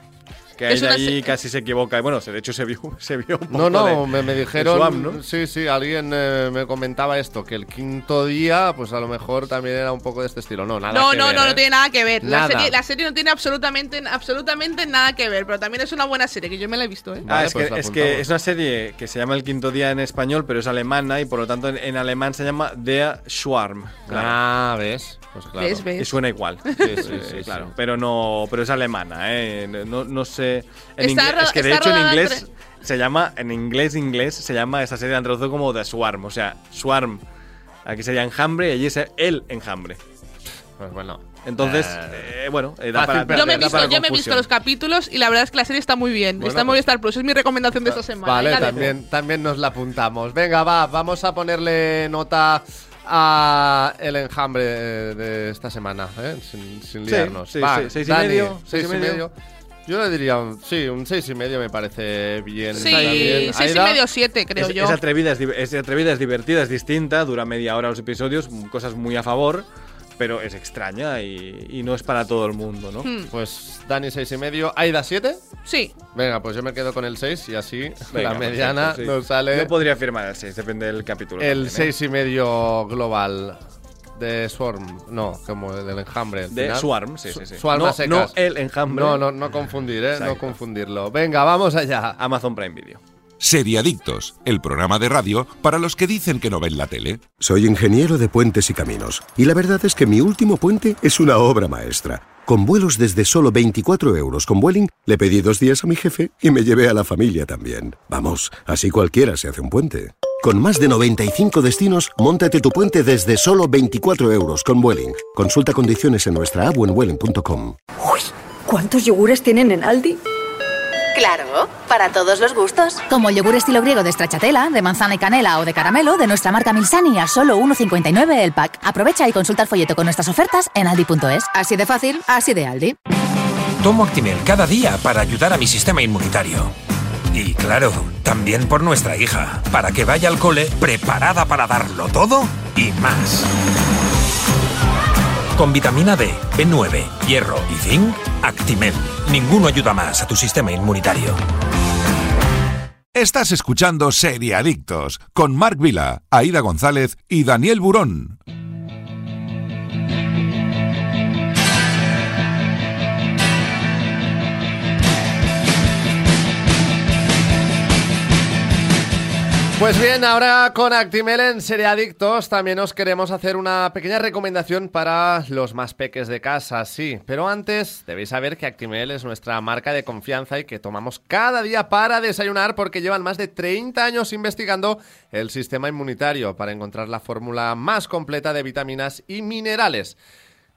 [0.58, 1.98] Que Es ahí, casi se equivoca.
[1.98, 4.36] Y bueno, de hecho se vio, se vio un No, poco no, de- me, me
[4.36, 4.78] dijeron.
[4.78, 5.24] Swamp, ¿no?
[5.24, 9.48] Sí, sí, alguien eh, me comentaba esto, que el quinto día, pues a lo mejor
[9.48, 10.66] también era un poco de este estilo.
[10.66, 11.48] No, nada No, que no, ver, no, ¿eh?
[11.50, 12.24] no tiene nada que ver.
[12.24, 16.06] La serie, la serie no tiene absolutamente, absolutamente nada que ver, pero también es una
[16.06, 17.22] buena serie, que yo me la he visto, ¿eh?
[17.28, 17.92] Ah, Vale, es, pues que, la es apuntamos.
[18.14, 21.20] que es una serie que se llama El Quinto Día en español, pero es alemana
[21.22, 23.86] y por lo tanto en, en alemán se llama Der Schwarm.
[24.08, 24.28] Claro.
[24.30, 25.20] Ah, ¿ves?
[25.34, 25.68] Pues claro.
[25.68, 26.02] ¿Ves, ves?
[26.02, 26.60] Y suena igual.
[26.64, 27.66] Sí, sí, sí, claro.
[27.68, 27.72] sí.
[27.76, 29.68] Pero no, pero es alemana, ¿eh?
[29.86, 30.45] No, no sé.
[30.98, 34.54] En inglés- es que de hecho en inglés entre- se llama, en inglés inglés se
[34.54, 37.20] llama esta serie han traducido como The Swarm, o sea, Swarm.
[37.86, 39.98] Aquí sería enjambre y allí es el enjambre.
[40.78, 41.20] Pues bueno.
[41.46, 43.38] Entonces, Eh, eh, bueno, eh, da para.
[43.38, 44.38] Yo me, he visto, para yo me he visto confusión.
[44.38, 46.38] los capítulos y la verdad es que la serie está muy bien.
[46.40, 48.34] Bueno, está en pues- Movistar Plus, es mi recomendación de esta semana.
[48.34, 50.34] Vale, también, también nos la apuntamos.
[50.34, 52.64] Venga, va, vamos a ponerle nota
[53.06, 56.38] a el enjambre eh, de esta semana, ¿eh?
[56.42, 57.52] sin, sin liarnos.
[57.52, 59.32] sí, Va, sí, seis y Dani, medio, seis seis y y medio.
[59.88, 62.76] Yo le diría un, sí, un seis y medio me parece bien.
[62.76, 63.54] Sí, bien.
[63.54, 64.84] seis y medio, siete, creo es, yo.
[64.86, 68.96] es atrevida, es, es atrevida, es divertida, es distinta, dura media hora los episodios, cosas
[68.96, 69.64] muy a favor,
[70.18, 73.04] pero es extraña y, y no es para todo el mundo, ¿no?
[73.04, 74.74] Hmm, Pues Dani seis y medio.
[74.76, 75.36] Aida siete.
[75.64, 79.12] Sí, Venga, pues yo me quedo con el 6 y así Venga, la mediana perfecto,
[79.12, 79.18] sí.
[79.18, 81.42] nos sale Yo podría firmar el 6, depende del capítulo.
[81.42, 81.70] el también, ¿eh?
[81.70, 83.58] seis y medio global
[84.20, 85.00] de Swarm.
[85.10, 86.48] No, como el del enjambre.
[86.48, 86.78] De final.
[86.78, 87.56] Swarm, sí, sí, sí.
[87.58, 88.10] Swarm no, a secas.
[88.10, 89.04] no el enjambre.
[89.04, 90.20] No, no, no confundir, ¿eh?
[90.20, 91.12] No confundirlo.
[91.12, 92.16] Venga, vamos allá.
[92.18, 93.00] Amazon Prime Video.
[93.38, 97.20] Seriadictos, el programa de radio para los que dicen que no ven la tele.
[97.40, 101.20] Soy ingeniero de puentes y caminos, y la verdad es que mi último puente es
[101.20, 102.22] una obra maestra.
[102.46, 106.32] Con vuelos desde solo 24 euros con Vueling, le pedí dos días a mi jefe
[106.42, 107.96] y me llevé a la familia también.
[108.08, 110.14] Vamos, así cualquiera se hace un puente.
[110.42, 115.14] Con más de 95 destinos, móntate tu puente desde solo 24 euros con Vueling.
[115.34, 117.76] Consulta condiciones en nuestra app o en vueling.com.
[118.14, 118.20] Uy,
[118.68, 120.18] ¿cuántos yogures tienen en Aldi?
[121.16, 122.98] Claro, para todos los gustos.
[123.10, 126.28] Como el yogur estilo griego de stracciatella, de manzana y canela o de caramelo de
[126.28, 128.80] nuestra marca Milsani a solo 1,59 el pack.
[128.84, 131.46] Aprovecha y consulta el folleto con nuestras ofertas en aldi.es.
[131.54, 132.96] Así de fácil, así de Aldi.
[133.82, 136.70] Tomo Actimel cada día para ayudar a mi sistema inmunitario.
[137.36, 137.92] Y claro,
[138.24, 143.46] también por nuestra hija, para que vaya al cole preparada para darlo todo y más.
[145.58, 148.94] Con vitamina D, B9, hierro y zinc, Actimel.
[149.32, 151.36] Ninguno ayuda más a tu sistema inmunitario.
[153.14, 158.40] Estás escuchando Seriadictos con Marc Vila, Aida González y Daniel Burón.
[169.78, 175.44] Pues bien, ahora con Actimel en Seriadictos también os queremos hacer una pequeña recomendación para
[175.50, 177.20] los más peques de casa, sí.
[177.26, 181.62] Pero antes debéis saber que Actimel es nuestra marca de confianza y que tomamos cada
[181.62, 184.98] día para desayunar porque llevan más de 30 años investigando
[185.34, 190.16] el sistema inmunitario para encontrar la fórmula más completa de vitaminas y minerales.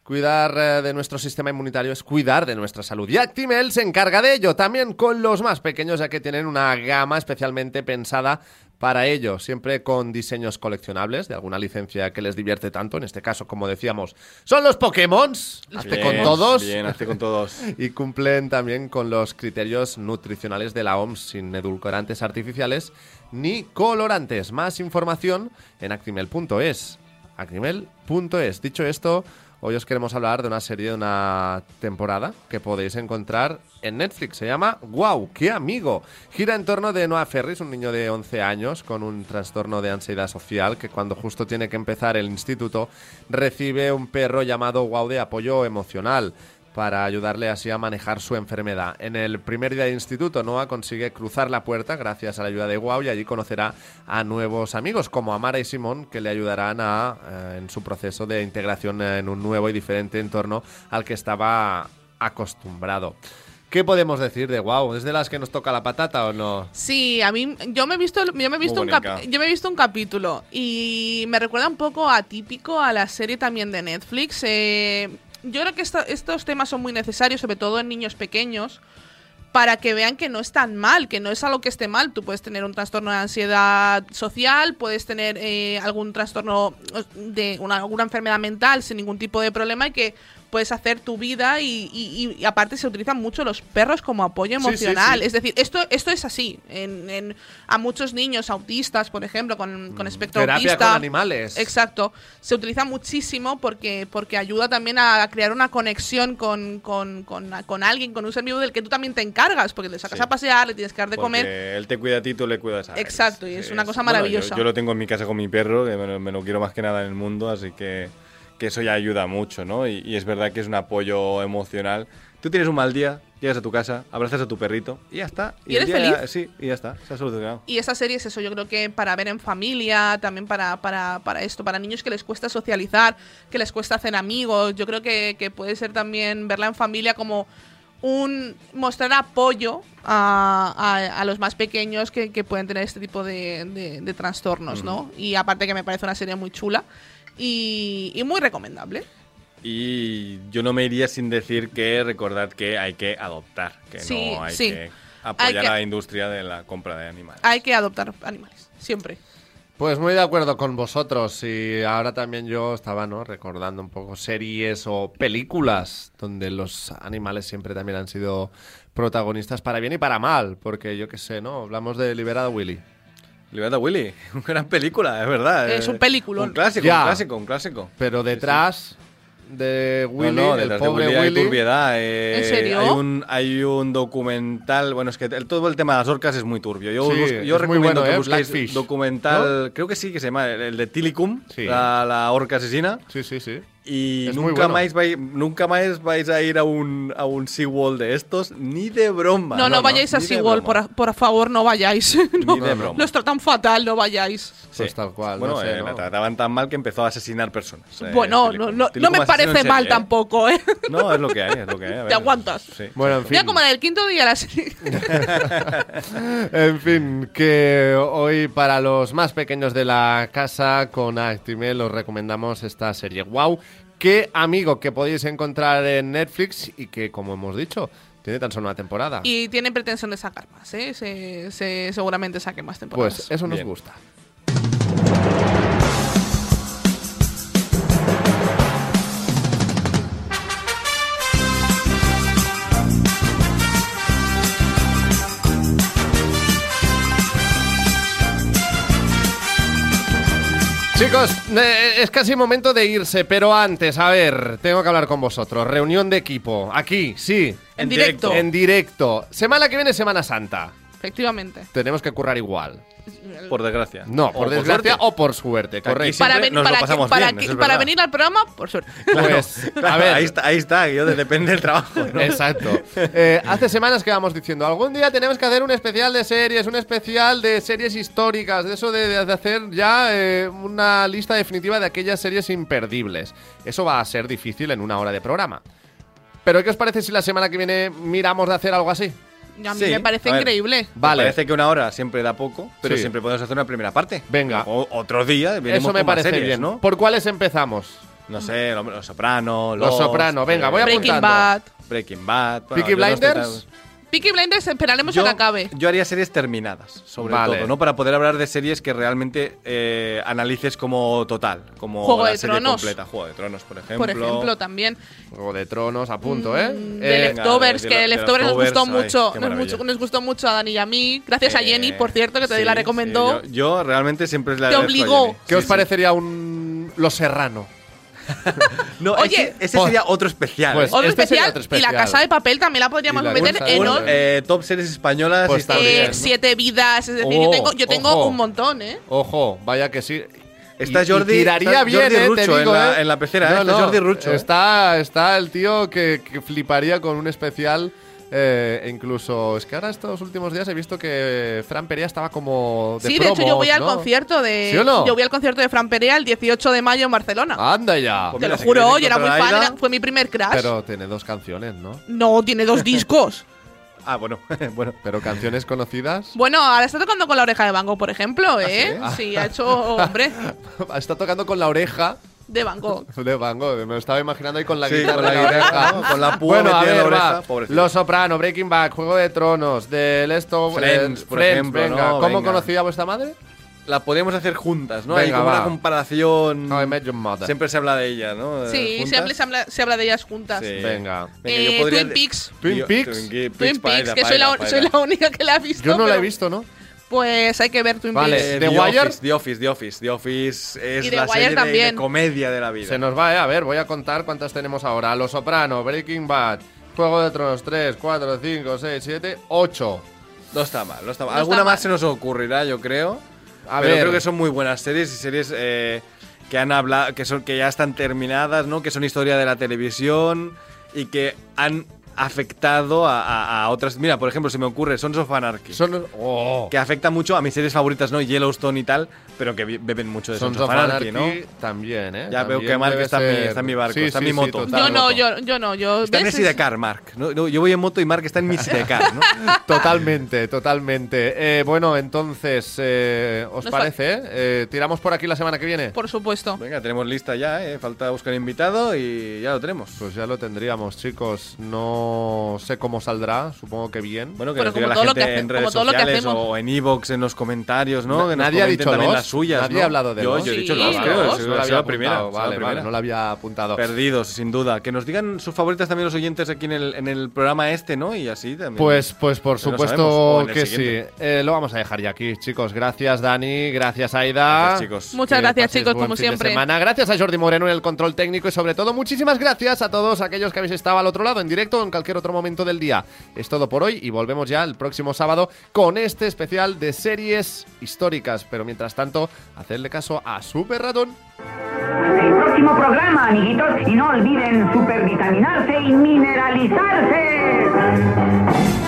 [0.09, 3.07] Cuidar eh, de nuestro sistema inmunitario es cuidar de nuestra salud.
[3.11, 6.75] Y Actimel se encarga de ello también con los más pequeños, ya que tienen una
[6.77, 8.41] gama especialmente pensada
[8.79, 12.97] para ello, siempre con diseños coleccionables de alguna licencia que les divierte tanto.
[12.97, 15.33] En este caso, como decíamos, son los Pokémon.
[15.77, 16.65] Hazte Bien, con todos.
[16.65, 17.61] Bien, hazte con todos.
[17.77, 22.95] Y cumplen también con los criterios nutricionales de la OMS sin edulcorantes artificiales
[23.31, 24.53] ni colorantes.
[24.53, 25.51] Más información
[25.83, 26.99] en actimel.es.
[27.37, 28.63] Actimel.es.
[28.63, 29.23] Dicho esto,
[29.61, 34.37] Hoy os queremos hablar de una serie de una temporada que podéis encontrar en Netflix.
[34.37, 36.05] Se llama Wow, qué amigo.
[36.31, 39.91] Gira en torno de Noah Ferris, un niño de 11 años con un trastorno de
[39.91, 42.89] ansiedad social que cuando justo tiene que empezar el instituto
[43.29, 46.35] recibe un perro llamado Wow de apoyo emocional
[46.75, 48.97] para ayudarle así a manejar su enfermedad.
[48.99, 52.67] En el primer día de instituto, Noah consigue cruzar la puerta gracias a la ayuda
[52.67, 53.75] de Wow y allí conocerá
[54.07, 58.27] a nuevos amigos como Amara y Simón que le ayudarán a, eh, en su proceso
[58.27, 61.89] de integración en un nuevo y diferente entorno al que estaba
[62.19, 63.17] acostumbrado.
[63.71, 64.95] ¿Qué podemos decir de Wow?
[64.95, 66.69] ¿Es de las que nos toca la patata o no?
[66.73, 69.49] Sí, a mí yo me he visto yo me he visto un yo me he
[69.49, 74.43] visto un capítulo y me recuerda un poco atípico a la serie también de Netflix.
[74.45, 75.11] Eh,
[75.51, 78.81] yo creo que esto- estos temas son muy necesarios, sobre todo en niños pequeños,
[79.53, 82.13] para que vean que no es tan mal, que no es algo que esté mal.
[82.13, 86.75] Tú puedes tener un trastorno de ansiedad social, puedes tener eh, algún trastorno
[87.15, 90.15] de una, alguna enfermedad mental sin ningún tipo de problema y que
[90.51, 94.59] puedes hacer tu vida y, y- y aparte se utilizan mucho los perros como apoyo
[94.59, 95.19] Sí, sí, emocional.
[95.21, 95.27] sí.
[95.27, 96.59] Es decir, esto, esto es así.
[96.69, 97.37] En, en-
[97.67, 100.45] a muchos niños autistas, por ejemplo, con, con espectro Mm.
[100.45, 100.87] Terapia autista.
[100.87, 101.59] con animales.
[101.59, 102.13] Exacto.
[102.41, 107.83] Se utiliza muchísimo porque, porque ayuda también a crear una conexión con, con, con, con
[107.83, 110.29] alguien, con un ser vivo del que tú también te encargas, porque le sacas a
[110.29, 111.47] pasear, le tienes que dar de Porque comer.
[111.47, 113.01] él te cuida a ti, tú le cuidas a él.
[113.01, 114.57] Exacto, y es una cosa bueno, yo- maravillosa.
[114.57, 116.73] yo, lo tengo en mi casa con mi perro, que me me lo quiero más
[116.73, 118.09] que nada en el mundo, así que,
[118.59, 119.87] que eso ya ayuda mucho, ¿no?
[119.87, 122.07] Y, y es verdad que es un apoyo emocional.
[122.41, 125.25] Tú tienes un mal día, llegas a tu casa, abrazas a tu perrito y ya
[125.27, 125.55] está.
[125.67, 126.31] ¿Y eres feliz?
[126.31, 127.63] Sí, y ya está, se ha solucionado.
[127.67, 131.21] Y esa serie es eso, yo creo que para ver en familia, también para, para,
[131.25, 133.17] para esto, para niños que les cuesta socializar,
[133.51, 137.15] que les cuesta hacer amigos, yo creo que, que puede ser también verla en familia
[137.15, 137.49] como
[138.01, 143.25] un mostrar apoyo a, a- a los más pequeños que, que pueden tener este tipo
[143.25, 145.11] de, de- de trastornos, ¿no?
[145.17, 146.85] Y aparte que me parece una serie muy chula
[147.39, 149.05] y, y muy recomendable.
[149.63, 154.33] Y yo no me iría sin decir que recordad que hay que adoptar, que Sí,
[154.35, 154.71] no hay sí.
[154.71, 154.91] que
[155.23, 157.41] apoyar Hay que- a la industria de la compra de animales.
[157.45, 159.19] Hay que adoptar animales, siempre.
[159.77, 163.23] Pues muy de acuerdo con vosotros y ahora también yo estaba ¿no?
[163.23, 168.51] recordando un poco series o películas donde los animales siempre también han sido
[168.93, 171.63] protagonistas para bien y para mal, porque yo qué sé, ¿no?
[171.63, 172.81] Hablamos de Liberado Willy.
[173.53, 175.71] Libertad Willy, una gran película, es verdad.
[175.71, 176.49] Es eh, un peliculón.
[176.51, 177.01] Un clásico, Ya.
[177.01, 177.91] un clásico, un clásico.
[177.99, 178.97] Pero detrás
[179.51, 181.93] de Willy, no, no, el detrás de pobre Willy hay Willy, turbiedad.
[181.97, 182.81] eh, ¿En serio?
[182.81, 184.93] Hay un, hay un documental.
[184.93, 186.93] Bueno, es que el- todo el tema de las orcas es muy turbio.
[186.93, 188.17] Yo, Sí, yo muy recomiendo bueno, que ¿eh?
[188.19, 189.73] busquéis Blackfish, documental.
[189.75, 191.65] Creo que sí, que se llama el, el de Tilicum, Sí.
[191.65, 192.99] la, la orca asesina.
[193.09, 193.61] Sí, sí, sí.
[193.91, 194.69] Y Es nunca, bueno.
[194.75, 198.91] más vais, nunca más vais a ir a un, a un SeaWorld de estos, ni
[198.91, 199.57] de broma.
[199.57, 200.63] No, no, vayáis a broma.
[200.63, 202.17] por, por favor, no vayáis.
[202.45, 202.99] No, Ni de broma.
[202.99, 204.53] Los tratan fatal, no vayáis.
[204.77, 205.87] Pues tal cual, Bueno, no sé, eh, ¿no?
[205.87, 207.87] la trataban tan mal que empezó a asesinar personas.
[208.03, 208.77] eh, bueno, Tilicum.
[208.77, 209.89] no, no, me parece serie, mal ¿eh?
[209.89, 210.61] tampoco, ¿eh?
[210.91, 211.93] No, es lo que hay, es lo que hay.
[211.93, 212.09] ver.
[212.09, 212.63] Te aguantas.
[212.77, 212.85] Sí.
[212.95, 213.31] Bueno, en fin.
[213.31, 214.77] Mira como en el quinto día la serie.
[216.53, 222.63] En fin, que hoy para los más pequeños de la casa con Actimel os recomendamos
[222.63, 223.23] esta serie.
[223.23, 223.59] Wow,
[223.99, 227.91] qué amigo que podéis encontrar en Netflix y que, como hemos dicho,
[228.23, 229.21] tiene tan solo una temporada.
[229.25, 230.93] y tienen pretensión de sacar más, ¿eh?
[230.95, 233.15] Se, se- seguramente saque más temporadas.
[233.17, 233.67] Pues eso nos Bien.
[233.69, 233.93] gusta.
[250.99, 255.21] Chicos, eh, es casi momento de irse, pero antes, a ver, tengo que hablar con
[255.21, 255.65] vosotros.
[255.65, 257.55] Reunión de equipo, aquí, sí.
[257.77, 258.33] En directo.
[258.33, 259.25] En directo.
[259.31, 260.73] Semana que viene, Semana Santa.
[260.99, 261.67] Efectivamente.
[261.73, 262.81] Tenemos que currar igual.
[263.49, 264.05] Por desgracia.
[264.07, 264.97] No, O por desgracia suerte.
[265.07, 266.19] o por suerte, correcto.
[266.19, 268.91] Para, ven- para, que- para, bien, que- para venir al programa, por suerte.
[269.11, 270.15] Pues, a ver.
[270.15, 272.01] ahí está, ahí está, yo de- depende del trabajo.
[272.13, 272.21] ¿no?
[272.21, 272.83] Exacto.
[272.97, 276.67] Eh, hace semanas que vamos diciendo, algún día tenemos que hacer un especial de series,
[276.67, 281.81] un especial de series históricas, de eso de, de hacer ya eh, una lista definitiva
[281.81, 283.35] de aquellas series imperdibles.
[283.65, 285.63] Eso va a ser difícil en una hora de programa.
[286.45, 289.13] Pero ¿qué os parece si la semana que viene miramos de hacer algo así?
[289.67, 290.41] A mí Sí, me parece ver.
[290.41, 290.87] increíble.
[290.95, 291.23] Vale.
[291.25, 293.01] Parece que una hora siempre da poco, pero Sí.
[293.01, 294.23] siempre podemos hacer una primera parte.
[294.29, 294.63] Venga.
[294.67, 296.61] O, otro día, venimos Eso me parece series, bien.
[296.61, 296.79] ¿no?
[296.81, 297.99] ¿Por cuáles empezamos?
[298.29, 301.29] No sé, Los, los Soprano, Los Lost, Soprano, venga, voy a Breaking apuntando.
[301.29, 301.63] Bad.
[301.89, 302.63] Breaking Bad.
[302.69, 303.67] bueno, Peaky no Blinders.
[304.11, 305.71] Peaky Blinders, esperaremos Yo, a que acabe.
[305.75, 307.59] yo haría series terminadas, sobre Vale.
[307.59, 307.79] todo, ¿no?
[307.79, 312.39] Para poder hablar de series que realmente eh, analices como total, como Juego la de
[312.39, 312.81] serie Tronos.
[312.81, 313.05] completa.
[313.05, 313.99] Juego de Tronos, por ejemplo.
[313.99, 314.97] Por ejemplo, también.
[315.31, 316.71] Juego de Tronos, a punto, ¿eh?
[316.71, 319.35] Mm, Eh, de Leftovers, de- que de de Leftovers nos gustó Leftovers, ay, mucho, nos,
[319.41, 319.73] maravilla.
[319.77, 321.23] mucho- nos gustó mucho a Dani y a mí.
[321.27, 323.43] Gracias a Eh, Jenny, por cierto, que te sí, la recomendó.
[323.43, 325.27] sí, yo, yo realmente siempre la Te a obligó.
[325.27, 325.37] Jenny.
[325.47, 325.69] ¿Qué Sí, os sí.
[325.69, 327.67] parecería un Los Serrano?
[329.01, 330.75] No, Oye, ese, ese sería otro especial.
[330.75, 330.93] Pues-.
[330.93, 331.95] Otro Este sería especial, otro y la especial.
[332.05, 335.47] casa de papel también la podríamos la meter en Un, eh, top series españolas.
[335.47, 336.15] Pues Eh, bien, ¿no?
[336.15, 338.27] siete vidas, es decir, yo tengo, yo tengo ojo.
[338.27, 338.99] un montón, ¿eh?
[339.09, 340.23] Ojo, vaya que sí.
[340.79, 343.01] Está Y- y Jordi- tiraría está bien, Jordi eh, en digo, la- eh.
[343.03, 344.33] en la pecera, eh, está Jordi Rucho.
[344.33, 347.93] Está, está el tío que, que fliparía con un especial.
[348.31, 352.29] Eh, e incluso, es que ahora estos últimos días he visto que Fran Perea estaba
[352.29, 355.07] como de Sí, de hecho yo voy al concierto de ¿Sí o no?
[355.07, 357.57] yo voy al concierto de Fran Perea el 18 de mayo en Barcelona.
[357.59, 358.29] Anda ya.
[358.33, 360.53] Pues Te mira, lo juro, yo era muy fan, era- fue mi primer crash.
[360.53, 361.99] Pero tiene dos canciones, ¿no?
[362.09, 363.45] No, tiene dos discos.
[364.07, 364.39] Ah, bueno,
[364.75, 364.95] bueno.
[365.03, 366.31] Pero canciones conocidas.
[366.35, 368.99] Bueno, ahora está tocando con la oreja de Van Gogh, por ejemplo, ¿eh?
[369.17, 369.31] sí?
[369.31, 369.37] sí?
[369.37, 370.31] ha hecho, hombre,
[370.97, 372.17] Está tocando con la oreja
[372.49, 373.07] de Van Gogh.
[373.15, 373.77] de Van Gogh.
[373.79, 375.49] Me lo estaba imaginando ahí con la Sí, guitarra con la guitarra,
[375.89, 375.93] oreja.
[375.93, 376.03] ¿no?
[376.11, 377.43] Con la púa bueno, a ver, oreja.
[377.69, 381.97] Los Soprano, Breaking Bad, Juego de Tronos, del esto, Friends, eh, por ejemplo, venga.
[382.09, 382.21] ¿no?
[382.21, 382.43] ¿Cómo Venga.
[382.51, 383.35] conocía a vuestra madre?
[383.87, 385.15] La podemos hacer juntas, ¿no?
[385.15, 385.55] Venga, Hay como va.
[385.57, 386.71] una comparación.
[386.71, 387.47] How I Met Your Mother.
[387.47, 388.65] Siempre se habla de ella, ¿no?
[388.67, 389.09] Eh, Sí, juntas.
[389.11, 390.61] siempre se habla, se habla de ellas juntas.
[390.61, 390.67] Sí.
[390.83, 391.27] Venga.
[391.43, 392.53] Venga, Eh, yo podría Twin Peaks.
[392.61, 393.05] Twin Peaks.
[393.11, 395.83] Twin, Twin Peaks, Peaks, paella, que soy la, soy la única que la ha visto.
[395.85, 396.65] Yo no la he pero- visto, ¿no?
[397.09, 398.37] Pues hay que ver Twin Vale.
[398.37, 398.45] Peaks.
[398.49, 399.01] Eh, ¿The The, Wire?
[399.01, 401.57] Office, The Office, The Office, The Office es Y The la Wire serie de- de,
[401.57, 401.97] también.
[401.97, 402.89] comedia de la vida.
[402.89, 403.39] Se nos va, ¿eh?
[403.39, 405.17] A ver, voy a contar cuántas tenemos ahora.
[405.17, 406.61] Los Soprano, Breaking Bad,
[406.97, 410.03] Juego de Tronos, 3, 4, 5, 6, 7, 8.
[410.55, 411.35] No está mal, no está mal.
[411.35, 411.83] No Alguna está más mal.
[411.83, 413.19] se nos ocurrirá, yo creo.
[413.71, 414.01] A pero ver.
[414.01, 416.03] creo que son muy buenas series y series eh,
[416.51, 418.83] que han hablado, que son, que ya están terminadas, ¿no?
[418.83, 420.55] Que son historia de la televisión
[420.95, 421.87] y que han
[422.25, 423.97] afectado a, a- a otras.
[423.99, 425.73] Mira, por ejemplo, se me ocurre Sons of Anarchy.
[425.75, 426.05] Son.
[426.19, 426.69] ¡Oh!
[426.71, 428.21] que afecta mucho a mis series favoritas, ¿no?
[428.21, 429.09] Yellowstone y tal,
[429.39, 431.47] pero que beben mucho de Sons, Sons of of Anarchy, Anarchy ¿no?
[431.61, 432.29] también, ¿eh?
[432.31, 434.33] Ya veo que Mark está en mi- está en mi barco, Sí, está en sí,
[434.33, 434.67] mi moto.
[434.67, 436.05] Yo no, yo, yo no, yo.
[436.05, 437.03] Está en sidecar, Mark.
[437.17, 437.33] ¿no?
[437.33, 439.21] No, Yo voy en moto y Mark está en mi sidecar, ¿no?
[439.67, 441.35] Totalmente, totalmente.
[441.37, 444.21] Eh, bueno, entonces, eh, ¿os Nos parece?
[444.25, 445.91] Eh, ¿Tiramos por aquí la semana que viene?
[445.91, 446.57] Por supuesto.
[446.59, 447.79] Venga, tenemos lista ya, ¿eh?
[447.79, 449.91] Falta buscar invitado y ya lo tenemos.
[449.99, 451.55] Pues ya lo tendríamos, chicos.
[451.59, 452.08] No
[452.61, 454.35] sé cómo saldrá, supongo que bien.
[454.37, 456.35] Bueno, que Pero nos diga la gente que hace- en redes sociales hacemos.
[456.37, 458.25] o en Evox en los comentarios, ¿no?
[458.25, 459.83] Na- Que nadie ha dicho también los, las suyas, nadie ¿no?
[459.83, 460.45] ha hablado de yo, los.
[460.45, 461.03] yo he dicho Sí, los, los.
[461.05, 461.15] creo.
[461.17, 463.31] No ha no sido lo la había primera, sido la Vale, vale, no lo había
[463.33, 463.77] apuntado.
[463.77, 464.81] Perdidos, sin duda.
[464.81, 467.97] Que nos digan sus favoritas también los oyentes aquí en el, en el programa este,
[467.97, 468.15] ¿no?
[468.15, 468.77] Y así también.
[468.77, 471.01] Pues, pues por supuesto que sí.
[471.19, 472.73] Eh, lo vamos a dejar ya aquí, chicos.
[472.73, 473.71] Gracias, Dani.
[473.73, 474.61] Gracias, Aida.
[474.69, 475.15] Gracias, chicos.
[475.15, 476.51] Muchas Que gracias, chicos, como siempre.
[476.51, 476.79] semana.
[476.79, 480.21] Gracias a Jordi Moreno en el control técnico y sobre todo muchísimas gracias a todos
[480.21, 483.05] aquellos que habéis estado al otro lado en directo en cualquier otro momento del día.
[483.35, 487.67] Es todo por hoy y volvemos ya el próximo sábado con este especial de series
[487.81, 488.47] históricas.
[488.49, 491.09] Pero mientras tanto, hacedle caso a Super Ratón.
[492.23, 498.88] El próximo programa, amiguitos, y no olviden supervitaminarse y mineralizarse.